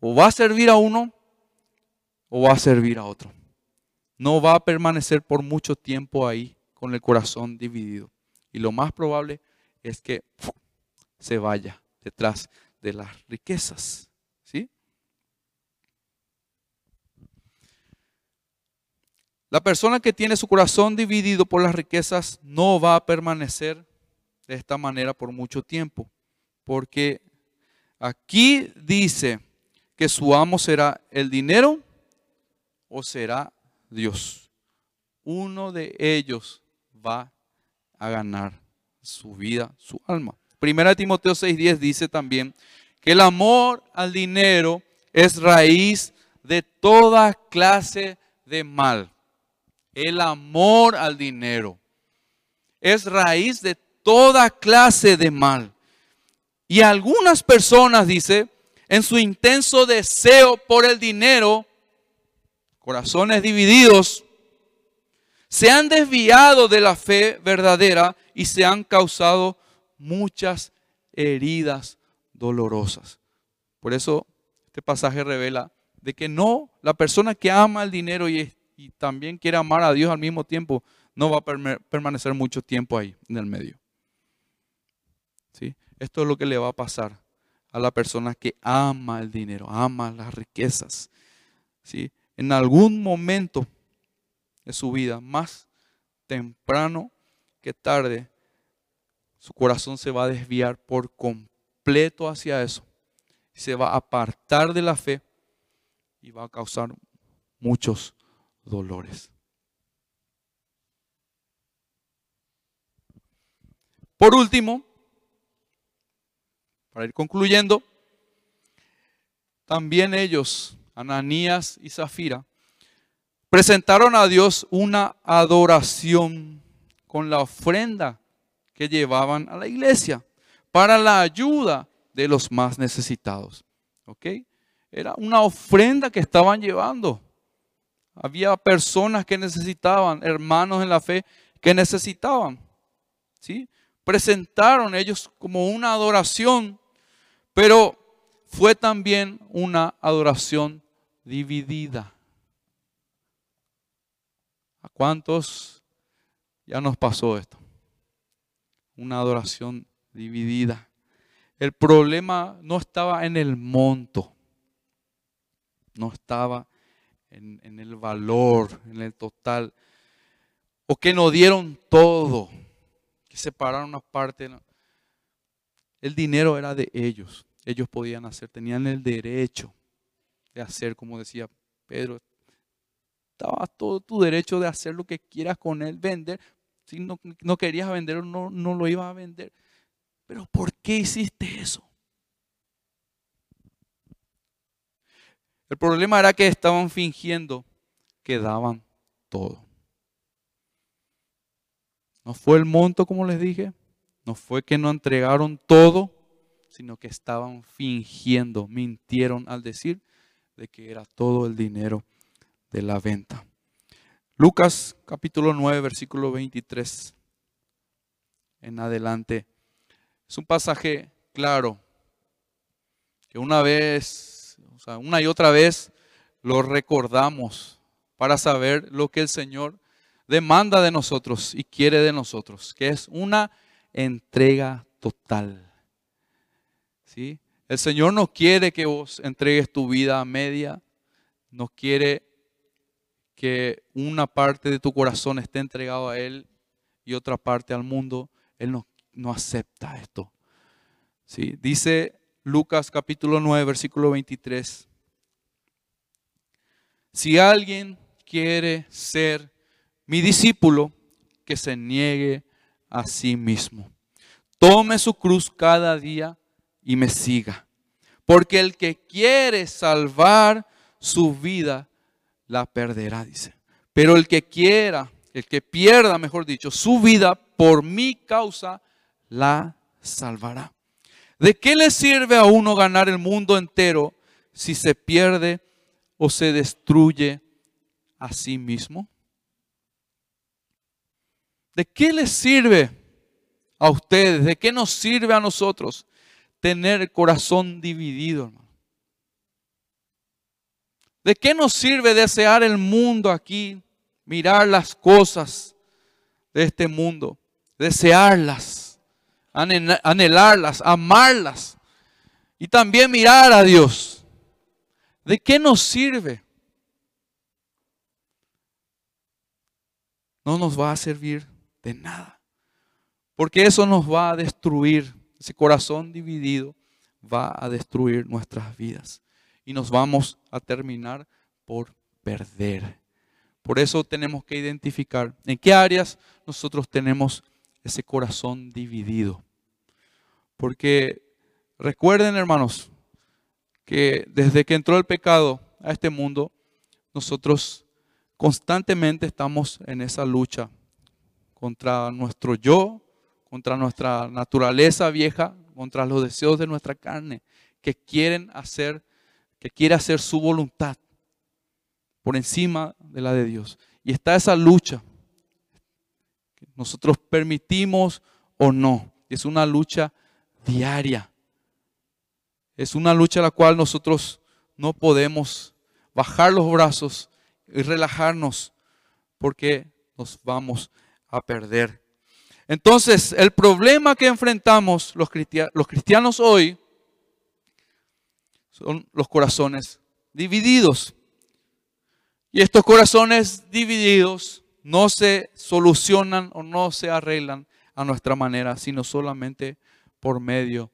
o 0.00 0.14
va 0.14 0.26
a 0.26 0.32
servir 0.32 0.70
a 0.70 0.76
uno 0.76 1.12
o 2.28 2.42
va 2.42 2.52
a 2.52 2.58
servir 2.58 2.98
a 2.98 3.04
otro. 3.04 3.32
No 4.16 4.40
va 4.40 4.54
a 4.54 4.64
permanecer 4.64 5.22
por 5.22 5.42
mucho 5.42 5.76
tiempo 5.76 6.26
ahí 6.26 6.56
con 6.74 6.94
el 6.94 7.00
corazón 7.00 7.58
dividido. 7.58 8.10
Y 8.52 8.58
lo 8.58 8.72
más 8.72 8.92
probable 8.92 9.40
es 9.82 10.00
que 10.00 10.24
se 11.18 11.38
vaya 11.38 11.82
detrás 12.02 12.48
de 12.80 12.92
las 12.92 13.08
riquezas. 13.28 14.08
¿Sí? 14.42 14.70
La 19.50 19.60
persona 19.60 20.00
que 20.00 20.12
tiene 20.12 20.36
su 20.36 20.46
corazón 20.46 20.96
dividido 20.96 21.44
por 21.44 21.62
las 21.62 21.74
riquezas 21.74 22.38
no 22.42 22.80
va 22.80 22.96
a 22.96 23.04
permanecer 23.04 23.84
de 24.46 24.54
esta 24.54 24.78
manera 24.78 25.12
por 25.12 25.32
mucho 25.32 25.62
tiempo. 25.62 26.10
Porque 26.64 27.20
aquí 27.98 28.72
dice 28.76 29.40
que 29.96 30.08
su 30.08 30.34
amo 30.34 30.58
será 30.58 31.00
el 31.10 31.30
dinero 31.30 31.80
o 32.88 33.02
será 33.02 33.52
Dios. 33.90 34.50
Uno 35.24 35.72
de 35.72 35.94
ellos 35.98 36.62
va 36.94 37.32
a 37.98 38.08
ganar 38.08 38.60
su 39.02 39.34
vida, 39.34 39.74
su 39.76 40.00
alma. 40.06 40.39
Primera 40.60 40.94
Timoteo 40.94 41.32
6:10 41.32 41.78
dice 41.78 42.06
también 42.06 42.54
que 43.00 43.12
el 43.12 43.20
amor 43.22 43.82
al 43.94 44.12
dinero 44.12 44.82
es 45.10 45.40
raíz 45.40 46.12
de 46.42 46.62
toda 46.62 47.32
clase 47.32 48.18
de 48.44 48.62
mal. 48.62 49.10
El 49.94 50.20
amor 50.20 50.94
al 50.96 51.16
dinero 51.16 51.78
es 52.80 53.06
raíz 53.06 53.62
de 53.62 53.74
toda 53.74 54.50
clase 54.50 55.16
de 55.16 55.30
mal. 55.30 55.72
Y 56.68 56.82
algunas 56.82 57.42
personas, 57.42 58.06
dice, 58.06 58.46
en 58.88 59.02
su 59.02 59.18
intenso 59.18 59.86
deseo 59.86 60.58
por 60.58 60.84
el 60.84 61.00
dinero, 61.00 61.66
corazones 62.78 63.42
divididos, 63.42 64.24
se 65.48 65.70
han 65.70 65.88
desviado 65.88 66.68
de 66.68 66.80
la 66.80 66.96
fe 66.96 67.40
verdadera 67.42 68.14
y 68.34 68.44
se 68.44 68.64
han 68.64 68.84
causado 68.84 69.56
muchas 70.00 70.72
heridas 71.12 71.98
dolorosas. 72.32 73.20
Por 73.78 73.92
eso 73.92 74.26
este 74.66 74.82
pasaje 74.82 75.22
revela 75.22 75.72
de 76.00 76.14
que 76.14 76.28
no, 76.28 76.70
la 76.82 76.94
persona 76.94 77.34
que 77.34 77.50
ama 77.50 77.82
el 77.82 77.90
dinero 77.90 78.28
y, 78.28 78.52
también 78.96 79.36
quiere 79.36 79.58
amar 79.58 79.82
a 79.82 79.92
Dios 79.92 80.10
al 80.10 80.18
mismo 80.18 80.42
tiempo, 80.42 80.82
no 81.14 81.28
va 81.28 81.38
a 81.38 81.78
permanecer 81.90 82.32
mucho 82.32 82.62
tiempo 82.62 82.96
ahí 82.96 83.14
en 83.28 83.36
el 83.36 83.44
medio. 83.44 83.78
¿Sí? 85.52 85.74
Esto 85.98 86.22
es 86.22 86.28
lo 86.28 86.38
que 86.38 86.46
le 86.46 86.56
va 86.56 86.68
a 86.68 86.72
pasar 86.72 87.20
a 87.72 87.78
la 87.78 87.90
persona 87.90 88.34
que 88.34 88.56
ama 88.62 89.20
el 89.20 89.30
dinero, 89.30 89.68
ama 89.68 90.10
las 90.10 90.32
riquezas. 90.32 91.10
¿sí? 91.82 92.10
En 92.38 92.52
algún 92.52 93.02
momento 93.02 93.66
de 94.64 94.72
su 94.72 94.92
vida, 94.92 95.20
más 95.20 95.68
temprano 96.26 97.10
que 97.60 97.74
tarde, 97.74 98.30
su 99.40 99.54
corazón 99.54 99.96
se 99.96 100.10
va 100.10 100.24
a 100.24 100.28
desviar 100.28 100.76
por 100.76 101.16
completo 101.16 102.28
hacia 102.28 102.62
eso. 102.62 102.86
Se 103.54 103.74
va 103.74 103.88
a 103.88 103.96
apartar 103.96 104.74
de 104.74 104.82
la 104.82 104.94
fe 104.94 105.22
y 106.20 106.30
va 106.30 106.44
a 106.44 106.48
causar 106.48 106.94
muchos 107.58 108.14
dolores. 108.62 109.30
Por 114.18 114.34
último, 114.34 114.84
para 116.92 117.06
ir 117.06 117.14
concluyendo, 117.14 117.82
también 119.64 120.12
ellos, 120.12 120.76
Ananías 120.94 121.78
y 121.80 121.88
Zafira, 121.88 122.44
presentaron 123.48 124.14
a 124.14 124.26
Dios 124.26 124.66
una 124.68 125.16
adoración 125.22 126.62
con 127.06 127.30
la 127.30 127.40
ofrenda 127.40 128.19
que 128.80 128.88
llevaban 128.88 129.46
a 129.50 129.58
la 129.58 129.66
iglesia 129.66 130.24
para 130.72 130.96
la 130.96 131.20
ayuda 131.20 131.86
de 132.14 132.26
los 132.26 132.50
más 132.50 132.78
necesitados. 132.78 133.62
¿Ok? 134.06 134.26
Era 134.90 135.12
una 135.18 135.42
ofrenda 135.42 136.08
que 136.08 136.20
estaban 136.20 136.62
llevando. 136.62 137.20
Había 138.14 138.56
personas 138.56 139.26
que 139.26 139.36
necesitaban, 139.36 140.22
hermanos 140.22 140.82
en 140.82 140.88
la 140.88 140.98
fe 140.98 141.26
que 141.60 141.74
necesitaban. 141.74 142.58
¿Sí? 143.38 143.68
Presentaron 144.02 144.94
ellos 144.94 145.30
como 145.38 145.68
una 145.68 145.92
adoración 145.92 146.80
pero 147.52 147.94
fue 148.46 148.74
también 148.74 149.38
una 149.50 149.94
adoración 150.00 150.82
dividida. 151.24 152.14
¿A 154.80 154.88
cuántos 154.88 155.82
ya 156.64 156.80
nos 156.80 156.96
pasó 156.96 157.36
esto? 157.36 157.58
Una 159.00 159.18
adoración 159.18 159.86
dividida. 160.12 160.90
El 161.58 161.72
problema 161.72 162.58
no 162.60 162.76
estaba 162.76 163.24
en 163.24 163.38
el 163.38 163.56
monto, 163.56 164.30
no 165.94 166.12
estaba 166.12 166.68
en, 167.30 167.80
el 167.80 167.96
valor, 167.96 168.78
en 168.90 169.00
el 169.00 169.14
total, 169.14 169.72
o 170.84 170.96
que 170.96 171.14
no 171.14 171.30
dieron 171.30 171.78
todo, 171.88 172.50
que 173.26 173.38
separaron 173.38 173.88
una 173.88 174.00
parte. 174.00 174.50
El 176.02 176.14
dinero 176.14 176.58
era 176.58 176.74
de 176.74 176.90
ellos. 176.92 177.46
Ellos 177.64 177.88
podían 177.88 178.26
hacer, 178.26 178.50
tenían 178.50 178.86
el 178.86 179.02
derecho 179.02 179.72
de 180.52 180.60
hacer, 180.60 180.94
como 180.94 181.18
decía 181.18 181.48
Pedro. 181.86 182.20
Estaba 183.32 183.66
todo 183.66 184.00
tu 184.00 184.20
derecho 184.20 184.60
de 184.60 184.68
hacer 184.68 184.94
lo 184.94 185.04
que 185.04 185.18
quieras 185.18 185.56
con 185.56 185.80
él, 185.80 185.96
vender. 185.96 186.38
Si 186.90 186.98
no, 186.98 187.20
no 187.40 187.56
querías 187.56 187.88
vender, 187.88 188.24
no, 188.24 188.50
no 188.50 188.74
lo 188.74 188.88
ibas 188.88 189.06
a 189.06 189.12
vender. 189.12 189.52
Pero 190.26 190.44
¿por 190.46 190.72
qué 190.72 190.96
hiciste 190.96 191.60
eso? 191.60 191.88
El 195.68 195.76
problema 195.76 196.18
era 196.18 196.32
que 196.32 196.48
estaban 196.48 196.90
fingiendo 196.90 197.64
que 198.24 198.40
daban 198.40 198.82
todo. 199.28 199.64
No 202.24 202.34
fue 202.34 202.58
el 202.58 202.64
monto, 202.64 203.06
como 203.06 203.24
les 203.24 203.38
dije. 203.38 203.72
No 204.24 204.34
fue 204.34 204.64
que 204.64 204.76
no 204.76 204.90
entregaron 204.90 205.58
todo, 205.58 206.12
sino 206.68 206.96
que 206.96 207.06
estaban 207.06 207.62
fingiendo, 207.62 208.66
mintieron 208.66 209.44
al 209.46 209.62
decir 209.62 210.02
de 210.56 210.66
que 210.66 210.90
era 210.90 211.04
todo 211.04 211.46
el 211.46 211.54
dinero 211.54 212.02
de 212.72 212.82
la 212.82 212.98
venta. 212.98 213.46
Lucas 214.40 214.96
capítulo 215.04 215.52
9, 215.52 215.82
versículo 215.82 216.32
23 216.32 217.14
en 218.62 218.80
adelante. 218.80 219.44
Es 220.26 220.38
un 220.38 220.46
pasaje 220.46 221.10
claro, 221.34 221.78
que 223.28 223.38
una 223.38 223.60
vez, 223.60 224.56
o 224.74 224.78
sea, 224.78 224.96
una 224.96 225.20
y 225.20 225.26
otra 225.26 225.50
vez 225.50 225.92
lo 226.40 226.62
recordamos 226.62 227.82
para 228.16 228.38
saber 228.38 228.88
lo 228.90 229.10
que 229.10 229.20
el 229.20 229.28
Señor 229.28 229.78
demanda 230.26 230.80
de 230.80 230.90
nosotros 230.90 231.54
y 231.54 231.62
quiere 231.62 231.98
de 231.98 232.14
nosotros, 232.14 232.72
que 232.72 232.88
es 232.88 233.08
una 233.08 233.50
entrega 233.92 234.86
total. 235.00 235.70
¿Sí? 237.04 237.38
El 237.68 237.76
Señor 237.76 238.14
no 238.14 238.26
quiere 238.26 238.72
que 238.72 238.86
vos 238.86 239.20
entregues 239.22 239.70
tu 239.70 239.86
vida 239.86 240.18
a 240.18 240.24
media, 240.24 240.80
no 241.50 241.68
quiere 241.68 242.29
que 243.40 243.84
una 243.94 244.26
parte 244.26 244.68
de 244.68 244.78
tu 244.78 244.92
corazón 244.92 245.38
esté 245.38 245.60
entregado 245.60 246.10
a 246.10 246.18
Él 246.18 246.46
y 247.06 247.14
otra 247.14 247.38
parte 247.38 247.72
al 247.72 247.82
mundo. 247.82 248.28
Él 248.58 248.70
no, 248.70 248.86
no 249.14 249.32
acepta 249.32 249.96
esto. 249.96 250.30
¿Sí? 251.24 251.56
Dice 251.58 252.20
Lucas 252.42 252.90
capítulo 252.90 253.40
9, 253.40 253.64
versículo 253.64 254.10
23. 254.10 254.86
Si 257.14 257.38
alguien 257.38 257.98
quiere 258.26 258.84
ser 258.90 259.50
mi 260.04 260.20
discípulo, 260.20 260.92
que 261.46 261.56
se 261.56 261.78
niegue 261.78 262.44
a 262.90 263.06
sí 263.06 263.38
mismo. 263.38 263.90
Tome 264.58 264.98
su 264.98 265.14
cruz 265.14 265.50
cada 265.50 265.98
día 265.98 266.38
y 266.82 266.94
me 266.94 267.08
siga. 267.08 267.66
Porque 268.26 268.60
el 268.60 268.76
que 268.76 268.96
quiere 268.96 269.66
salvar 269.66 270.66
su 270.98 271.34
vida, 271.34 271.89
la 272.50 272.66
perderá, 272.66 273.24
dice. 273.24 273.54
Pero 273.92 274.16
el 274.16 274.26
que 274.26 274.42
quiera, 274.42 275.10
el 275.32 275.46
que 275.46 275.62
pierda, 275.62 276.18
mejor 276.18 276.44
dicho, 276.44 276.70
su 276.70 277.00
vida 277.00 277.36
por 277.36 277.84
mi 277.84 278.16
causa, 278.16 278.82
la 279.28 279.76
salvará. 280.00 280.72
¿De 281.38 281.54
qué 281.54 281.76
le 281.76 281.90
sirve 281.90 282.36
a 282.36 282.44
uno 282.44 282.74
ganar 282.74 283.08
el 283.08 283.18
mundo 283.18 283.56
entero 283.56 284.14
si 284.52 284.74
se 284.74 284.96
pierde 284.96 285.60
o 286.18 286.28
se 286.28 286.52
destruye 286.52 287.40
a 288.18 288.32
sí 288.32 288.58
mismo? 288.58 289.08
¿De 291.76 291.84
qué 291.84 292.12
le 292.12 292.26
sirve 292.26 292.90
a 293.78 293.90
ustedes? 293.90 294.44
¿De 294.44 294.56
qué 294.56 294.72
nos 294.72 294.90
sirve 294.90 295.32
a 295.32 295.40
nosotros 295.40 296.04
tener 296.58 297.00
el 297.00 297.12
corazón 297.12 297.80
dividido, 297.80 298.46
hermano? 298.46 298.59
¿De 301.22 301.34
qué 301.34 301.54
nos 301.54 301.72
sirve 301.72 302.14
desear 302.14 302.62
el 302.62 302.78
mundo 302.78 303.30
aquí, 303.30 303.82
mirar 304.24 304.66
las 304.66 304.94
cosas 304.94 305.76
de 306.54 306.64
este 306.64 306.88
mundo, 306.88 307.38
desearlas, 307.78 308.98
anhelarlas, 309.52 310.82
amarlas 310.84 311.76
y 312.58 312.68
también 312.68 313.10
mirar 313.10 313.52
a 313.52 313.62
Dios? 313.62 314.24
¿De 315.24 315.38
qué 315.38 315.58
nos 315.58 315.80
sirve? 315.82 316.42
No 320.44 320.58
nos 320.58 320.78
va 320.78 320.92
a 320.92 320.96
servir 320.96 321.46
de 321.82 321.94
nada. 321.94 322.40
Porque 323.36 323.64
eso 323.64 323.86
nos 323.86 324.10
va 324.10 324.30
a 324.30 324.36
destruir. 324.36 325.14
Ese 325.38 325.54
corazón 325.54 326.12
dividido 326.12 326.74
va 327.22 327.54
a 327.56 327.68
destruir 327.68 328.26
nuestras 328.26 328.76
vidas. 328.76 329.22
Y 329.70 329.72
nos 329.72 329.88
vamos 329.88 330.36
a 330.50 330.58
terminar 330.58 331.28
por 331.64 331.94
perder. 332.24 332.98
Por 333.62 333.78
eso 333.78 334.02
tenemos 334.02 334.44
que 334.44 334.58
identificar 334.58 335.32
en 335.46 335.56
qué 335.56 335.72
áreas 335.72 336.18
nosotros 336.44 336.88
tenemos 336.88 337.44
ese 337.84 338.02
corazón 338.02 338.72
dividido. 338.72 339.44
Porque 340.56 341.22
recuerden, 341.78 342.34
hermanos, 342.34 342.90
que 343.84 344.24
desde 344.26 344.64
que 344.64 344.74
entró 344.74 344.98
el 344.98 345.04
pecado 345.04 345.60
a 345.78 345.92
este 345.92 346.10
mundo, 346.10 346.50
nosotros 347.14 347.86
constantemente 348.36 349.24
estamos 349.24 349.78
en 349.86 350.00
esa 350.00 350.24
lucha 350.24 350.68
contra 351.54 352.10
nuestro 352.10 352.56
yo, 352.56 353.00
contra 353.48 353.76
nuestra 353.76 354.26
naturaleza 354.26 355.10
vieja, 355.10 355.54
contra 355.76 356.06
los 356.06 356.24
deseos 356.24 356.58
de 356.58 356.66
nuestra 356.66 356.96
carne, 356.96 357.40
que 357.80 357.94
quieren 357.94 358.50
hacer, 358.52 359.04
que 359.60 359.70
quiere 359.70 359.94
hacer 359.94 360.18
su 360.18 360.40
voluntad 360.40 360.96
por 362.22 362.36
encima 362.36 362.96
de 362.98 363.20
la 363.20 363.32
de 363.32 363.44
Dios. 363.44 363.78
Y 364.02 364.12
está 364.12 364.34
esa 364.34 364.56
lucha. 364.56 365.02
Nosotros 366.74 367.18
permitimos 367.18 368.22
o 368.56 368.72
no. 368.72 369.12
Es 369.28 369.44
una 369.44 369.66
lucha 369.66 370.12
diaria. 370.64 371.30
Es 372.76 372.94
una 372.94 373.12
lucha 373.12 373.40
a 373.40 373.44
la 373.44 373.50
cual 373.50 373.76
nosotros 373.76 374.40
no 374.76 374.94
podemos 374.94 375.74
bajar 376.14 376.52
los 376.52 376.70
brazos 376.72 377.28
y 377.68 377.82
relajarnos 377.82 378.72
porque 379.36 379.92
nos 380.16 380.38
vamos 380.42 380.90
a 381.28 381.40
perder. 381.42 382.02
Entonces, 382.66 383.32
el 383.32 383.50
problema 383.50 384.14
que 384.14 384.26
enfrentamos 384.26 385.14
los 385.16 385.28
cristianos 385.28 386.40
hoy 386.40 386.78
son 388.80 389.06
los 389.12 389.28
corazones 389.28 390.00
divididos. 390.32 391.14
Y 392.50 392.62
estos 392.62 392.82
corazones 392.82 393.70
divididos 393.70 394.64
no 394.82 395.08
se 395.08 395.50
solucionan 395.54 396.50
o 396.52 396.62
no 396.62 396.90
se 396.90 397.10
arreglan 397.10 397.66
a 397.94 398.04
nuestra 398.04 398.34
manera, 398.34 398.76
sino 398.76 399.04
solamente 399.04 399.78
por 400.18 400.40
medio 400.40 400.90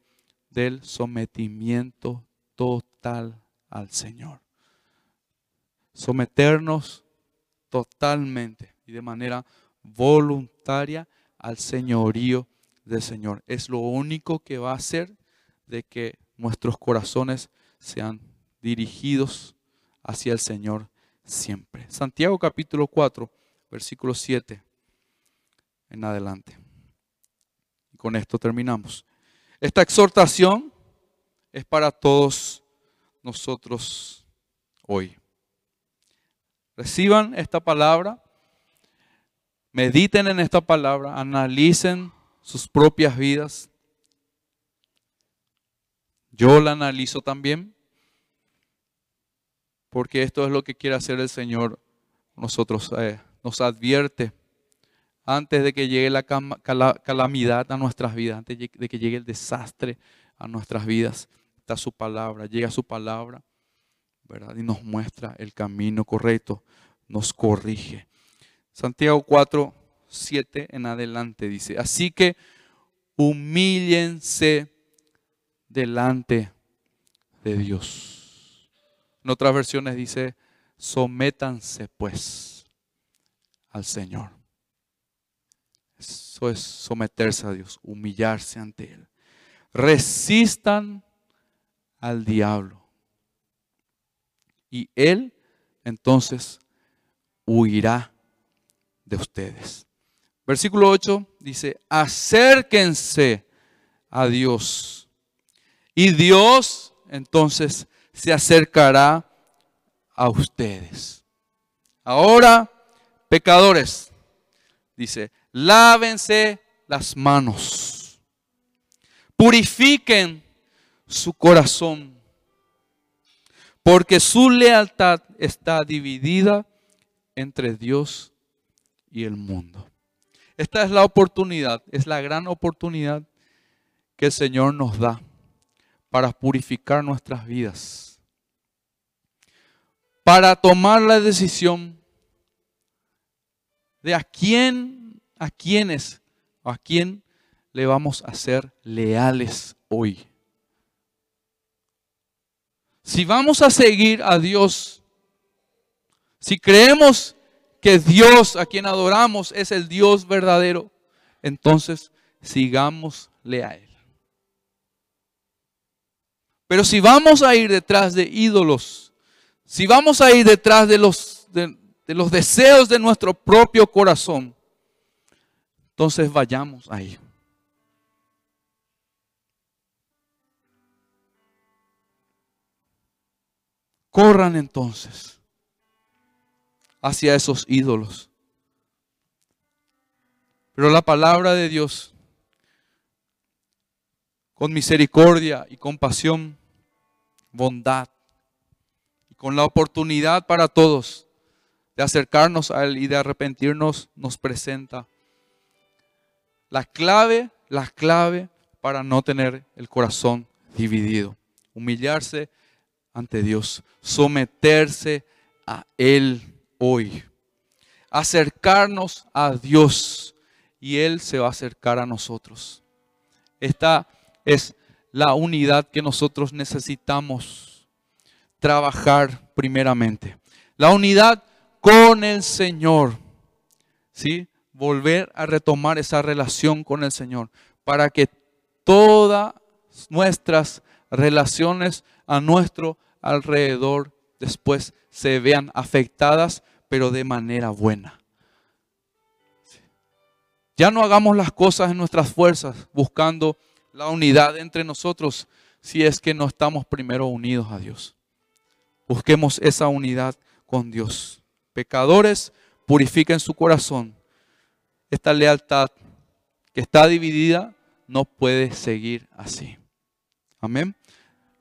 del 0.51 0.83
sometimiento 0.83 2.25
total 2.57 3.41
al 3.71 3.91
Señor. 3.91 4.41
Someternos 5.95 7.05
totalmente 7.69 8.75
y 8.87 8.93
de 8.93 9.03
manera 9.03 9.47
voluntaria 9.83 11.09
al 11.39 11.59
señorío 11.59 12.49
del 12.85 13.03
Señor. 13.03 13.43
Es 13.47 13.69
lo 13.69 13.79
único 13.79 14.41
que 14.41 14.59
va 14.59 14.73
a 14.73 14.77
hacer 14.77 15.17
de 15.67 15.83
que 15.83 16.19
nuestros 16.37 16.77
corazones 16.79 17.51
sean 17.79 18.21
dirigidos 18.61 19.55
hacia 20.03 20.33
el 20.33 20.39
Señor 20.39 20.89
siempre. 21.25 21.87
Santiago 21.91 22.39
capítulo 22.39 22.87
4, 22.87 23.31
versículo 23.71 24.15
7 24.15 24.63
en 25.91 26.05
adelante. 26.05 26.59
Con 27.97 28.17
esto 28.17 28.39
terminamos. 28.39 29.05
Esta 29.61 29.83
exhortación 29.83 30.73
es 31.53 31.65
para 31.65 31.91
todos 31.91 32.63
nosotros 33.23 34.25
hoy. 34.83 35.17
Reciban 36.77 37.35
esta 37.35 37.61
palabra 37.61 38.23
Mediten 39.77 40.27
en 40.27 40.41
esta 40.41 40.63
palabra, 40.63 41.21
analicen 41.21 42.11
sus 42.41 42.67
propias 42.67 43.15
vidas. 43.15 43.69
Yo 46.37 46.61
la 46.61 46.73
analizo 46.73 47.23
también, 47.23 47.75
porque 49.89 50.23
esto 50.23 50.45
es 50.45 50.51
lo 50.51 50.63
que 50.63 50.75
quiere 50.75 50.95
hacer 50.95 51.19
el 51.19 51.31
Señor. 51.31 51.81
Nosotros 52.37 52.93
eh, 52.99 53.19
nos 53.43 53.63
advierte 53.63 54.33
antes 55.25 55.65
de 55.65 55.73
que 55.73 55.89
llegue 55.89 56.11
la 56.11 56.23
calamidad 56.23 57.73
a 57.73 57.77
nuestras 57.79 58.15
vidas, 58.15 58.37
antes 58.37 58.59
de 58.59 58.89
que 58.89 58.99
llegue 58.99 59.17
el 59.17 59.25
desastre 59.25 59.97
a 60.37 60.47
nuestras 60.47 60.85
vidas. 60.85 61.29
Está 61.57 61.79
su 61.79 61.91
palabra, 61.91 62.45
llega 62.45 62.71
su 62.71 62.85
palabra, 62.85 63.43
¿verdad? 64.25 64.55
Y 64.57 64.63
nos 64.63 64.85
muestra 64.85 65.35
el 65.39 65.55
camino 65.55 66.05
correcto, 66.05 66.63
nos 67.09 67.33
corrige. 67.33 68.07
Santiago 68.73 69.23
4, 69.23 69.75
7 70.07 70.69
en 70.71 70.85
adelante 70.85 71.49
dice, 71.49 71.79
así 71.79 72.11
que 72.11 72.37
humíllense 73.17 74.76
delante 75.69 76.53
de 77.43 77.57
Dios. 77.57 78.69
En 79.23 79.31
otras 79.31 79.55
versiones 79.55 79.97
dice, 79.97 80.37
sométanse 80.77 81.89
pues 81.97 82.65
al 83.71 83.85
Señor. 83.85 84.31
Eso 85.99 86.51
es 86.51 86.61
someterse 86.61 87.47
a 87.47 87.53
Dios, 87.53 87.79
humillarse 87.83 88.59
ante 88.59 88.93
Él. 88.93 89.09
Resistan 89.73 91.05
al 91.99 92.25
diablo. 92.25 92.87
Y 94.71 94.91
Él 94.95 95.33
entonces 95.85 96.61
huirá 97.47 98.13
de 99.05 99.17
ustedes. 99.17 99.87
Versículo 100.47 100.91
8 100.91 101.27
dice, 101.41 101.81
acérquense 101.89 103.47
a 104.11 104.27
Dios. 104.27 105.06
Y 105.99 106.13
Dios 106.13 106.93
entonces 107.09 107.89
se 108.13 108.31
acercará 108.31 109.27
a 110.15 110.29
ustedes. 110.29 111.25
Ahora, 112.05 112.71
pecadores, 113.31 114.13
dice, 114.95 115.33
lávense 115.53 116.61
las 116.87 117.17
manos, 117.17 118.21
purifiquen 119.37 120.45
su 121.07 121.33
corazón, 121.33 122.21
porque 123.83 124.21
su 124.21 124.51
lealtad 124.51 125.23
está 125.39 125.83
dividida 125.83 126.67
entre 127.35 127.75
Dios 127.75 128.35
y 129.11 129.25
el 129.25 129.37
mundo. 129.37 129.89
Esta 130.59 130.83
es 130.83 130.91
la 130.91 131.05
oportunidad, 131.05 131.83
es 131.91 132.07
la 132.07 132.21
gran 132.21 132.49
oportunidad 132.49 133.23
que 134.17 134.27
el 134.27 134.33
Señor 134.33 134.75
nos 134.75 134.99
da 134.99 135.23
para 136.11 136.33
purificar 136.33 137.03
nuestras 137.03 137.47
vidas. 137.47 138.21
Para 140.25 140.57
tomar 140.57 141.03
la 141.03 141.21
decisión 141.21 141.99
de 144.03 144.15
a 144.15 144.23
quién, 144.23 145.21
a 145.39 145.51
quiénes, 145.51 146.21
a 146.63 146.77
quién 146.79 147.23
le 147.73 147.87
vamos 147.87 148.23
a 148.27 148.35
ser 148.35 148.73
leales 148.83 149.77
hoy. 149.89 150.27
Si 153.03 153.25
vamos 153.25 153.63
a 153.63 153.71
seguir 153.71 154.23
a 154.23 154.39
Dios, 154.39 155.03
si 156.41 156.59
creemos 156.59 157.37
que 157.81 157.99
Dios 157.99 158.57
a 158.57 158.67
quien 158.67 158.87
adoramos 158.87 159.53
es 159.53 159.71
el 159.71 159.89
Dios 159.89 160.27
verdadero, 160.27 160.91
entonces 161.43 162.11
sigámosle 162.41 163.63
a 163.63 163.75
Él. 163.75 163.86
Pero 166.67 166.85
si 166.85 167.01
vamos 167.01 167.43
a 167.43 167.55
ir 167.55 167.71
detrás 167.71 168.15
de 168.15 168.25
ídolos, 168.25 169.13
si 169.65 169.87
vamos 169.87 170.21
a 170.21 170.33
ir 170.33 170.47
detrás 170.47 170.89
de 170.89 170.99
los, 170.99 171.47
de, 171.53 171.77
los 172.09 172.31
deseos 172.31 172.89
de 172.89 172.99
nuestro 172.99 173.35
propio 173.35 173.87
corazón, 173.87 174.55
entonces 175.91 176.33
vayamos 176.33 176.91
ahí. 176.91 177.19
Corran 184.11 184.57
entonces 184.57 185.39
hacia 187.03 187.35
esos 187.35 187.65
ídolos. 187.69 188.29
Pero 190.75 190.91
la 190.91 191.03
palabra 191.03 191.55
de 191.55 191.69
Dios, 191.69 192.16
con 194.57 194.73
misericordia 194.73 195.67
y 195.69 195.77
compasión, 195.77 196.57
bondad, 197.53 198.09
y 199.31 199.35
con 199.35 199.55
la 199.55 199.65
oportunidad 199.65 200.47
para 200.47 200.67
todos 200.67 201.27
de 201.95 202.03
acercarnos 202.03 202.71
a 202.71 202.85
Él 202.85 202.97
y 202.97 203.07
de 203.07 203.17
arrepentirnos, 203.17 204.09
nos 204.17 204.39
presenta 204.39 205.07
la 206.71 206.85
clave, 206.85 207.51
la 207.69 207.87
clave 207.87 208.49
para 208.81 209.03
no 209.03 209.23
tener 209.23 209.65
el 209.77 209.91
corazón 209.91 210.47
dividido. 210.75 211.37
Humillarse 211.75 212.49
ante 213.13 213.43
Dios, 213.43 213.83
someterse 214.01 215.25
a 215.67 215.85
Él 215.99 216.41
hoy, 216.79 217.25
acercarnos 218.11 219.27
a 219.35 219.53
Dios 219.53 220.35
y 220.81 220.97
Él 220.97 221.21
se 221.21 221.39
va 221.39 221.49
a 221.49 221.51
acercar 221.51 221.99
a 221.99 222.07
nosotros. 222.07 222.83
Esta 223.61 224.09
es 224.47 224.75
la 225.13 225.35
unidad 225.35 225.89
que 225.89 226.01
nosotros 226.01 226.55
necesitamos 226.55 227.87
trabajar 228.59 229.53
primeramente. 229.55 230.39
La 230.77 230.91
unidad 230.91 231.45
con 231.81 232.25
el 232.25 232.43
Señor. 232.43 233.19
¿Sí? 234.13 234.49
Volver 234.73 235.31
a 235.35 235.47
retomar 235.47 235.99
esa 235.99 236.23
relación 236.23 236.85
con 236.85 237.05
el 237.05 237.13
Señor 237.13 237.51
para 237.85 238.09
que 238.09 238.29
todas 238.85 239.55
nuestras 240.09 240.83
relaciones 241.11 242.05
a 242.27 242.41
nuestro 242.41 242.99
alrededor 243.21 244.13
después 244.39 244.95
se 245.11 245.41
vean 245.41 245.71
afectadas, 245.75 246.63
pero 246.89 247.11
de 247.11 247.25
manera 247.25 247.71
buena. 247.71 248.21
Ya 250.77 250.91
no 250.91 251.03
hagamos 251.03 251.37
las 251.37 251.53
cosas 251.53 251.91
en 251.91 251.97
nuestras 251.97 252.31
fuerzas 252.33 252.89
buscando 252.93 253.57
la 253.97 254.09
unidad 254.09 254.59
entre 254.59 254.85
nosotros 254.85 255.49
si 255.81 256.05
es 256.05 256.21
que 256.21 256.35
no 256.35 256.47
estamos 256.47 256.85
primero 256.85 257.27
unidos 257.27 257.69
a 257.71 257.79
Dios. 257.79 258.15
Busquemos 259.09 259.59
esa 259.61 259.89
unidad 259.89 260.35
con 260.67 260.91
Dios. 260.91 261.43
Pecadores, 261.73 262.53
purifiquen 262.85 263.41
su 263.41 263.55
corazón. 263.55 264.15
Esta 265.11 265.33
lealtad 265.33 265.89
que 266.75 266.83
está 266.83 267.07
dividida 267.07 267.75
no 268.07 268.27
puede 268.27 268.73
seguir 268.73 269.29
así. 269.33 269.79
Amén. 270.61 270.95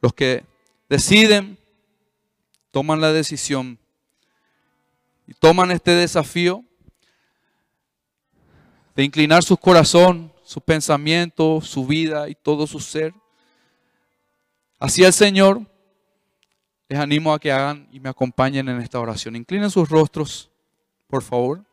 Los 0.02 0.14
que 0.14 0.44
deciden, 0.90 1.58
toman 2.72 3.00
la 3.00 3.14
decisión 3.14 3.80
y 5.26 5.34
toman 5.34 5.72
este 5.72 5.92
desafío 5.92 6.66
de 8.94 9.06
inclinar 9.06 9.44
su 9.44 9.56
corazón, 9.56 10.35
su 10.46 10.62
pensamiento, 10.62 11.60
su 11.62 11.86
vida 11.86 12.30
y 12.30 12.36
todo 12.36 12.68
su 12.68 12.80
ser 12.80 13.14
hacia 14.80 15.08
el 15.08 15.14
Señor, 15.14 15.62
les 16.88 17.00
animo 17.00 17.34
a 17.34 17.40
que 17.40 17.52
hagan 17.52 17.88
y 17.92 18.00
me 18.00 18.10
acompañen 18.10 18.70
en 18.70 18.80
esta 18.80 19.00
oración. 19.00 19.36
Inclinen 19.36 19.72
sus 19.72 19.90
rostros, 19.90 20.52
por 21.08 21.24
favor. 21.24 21.64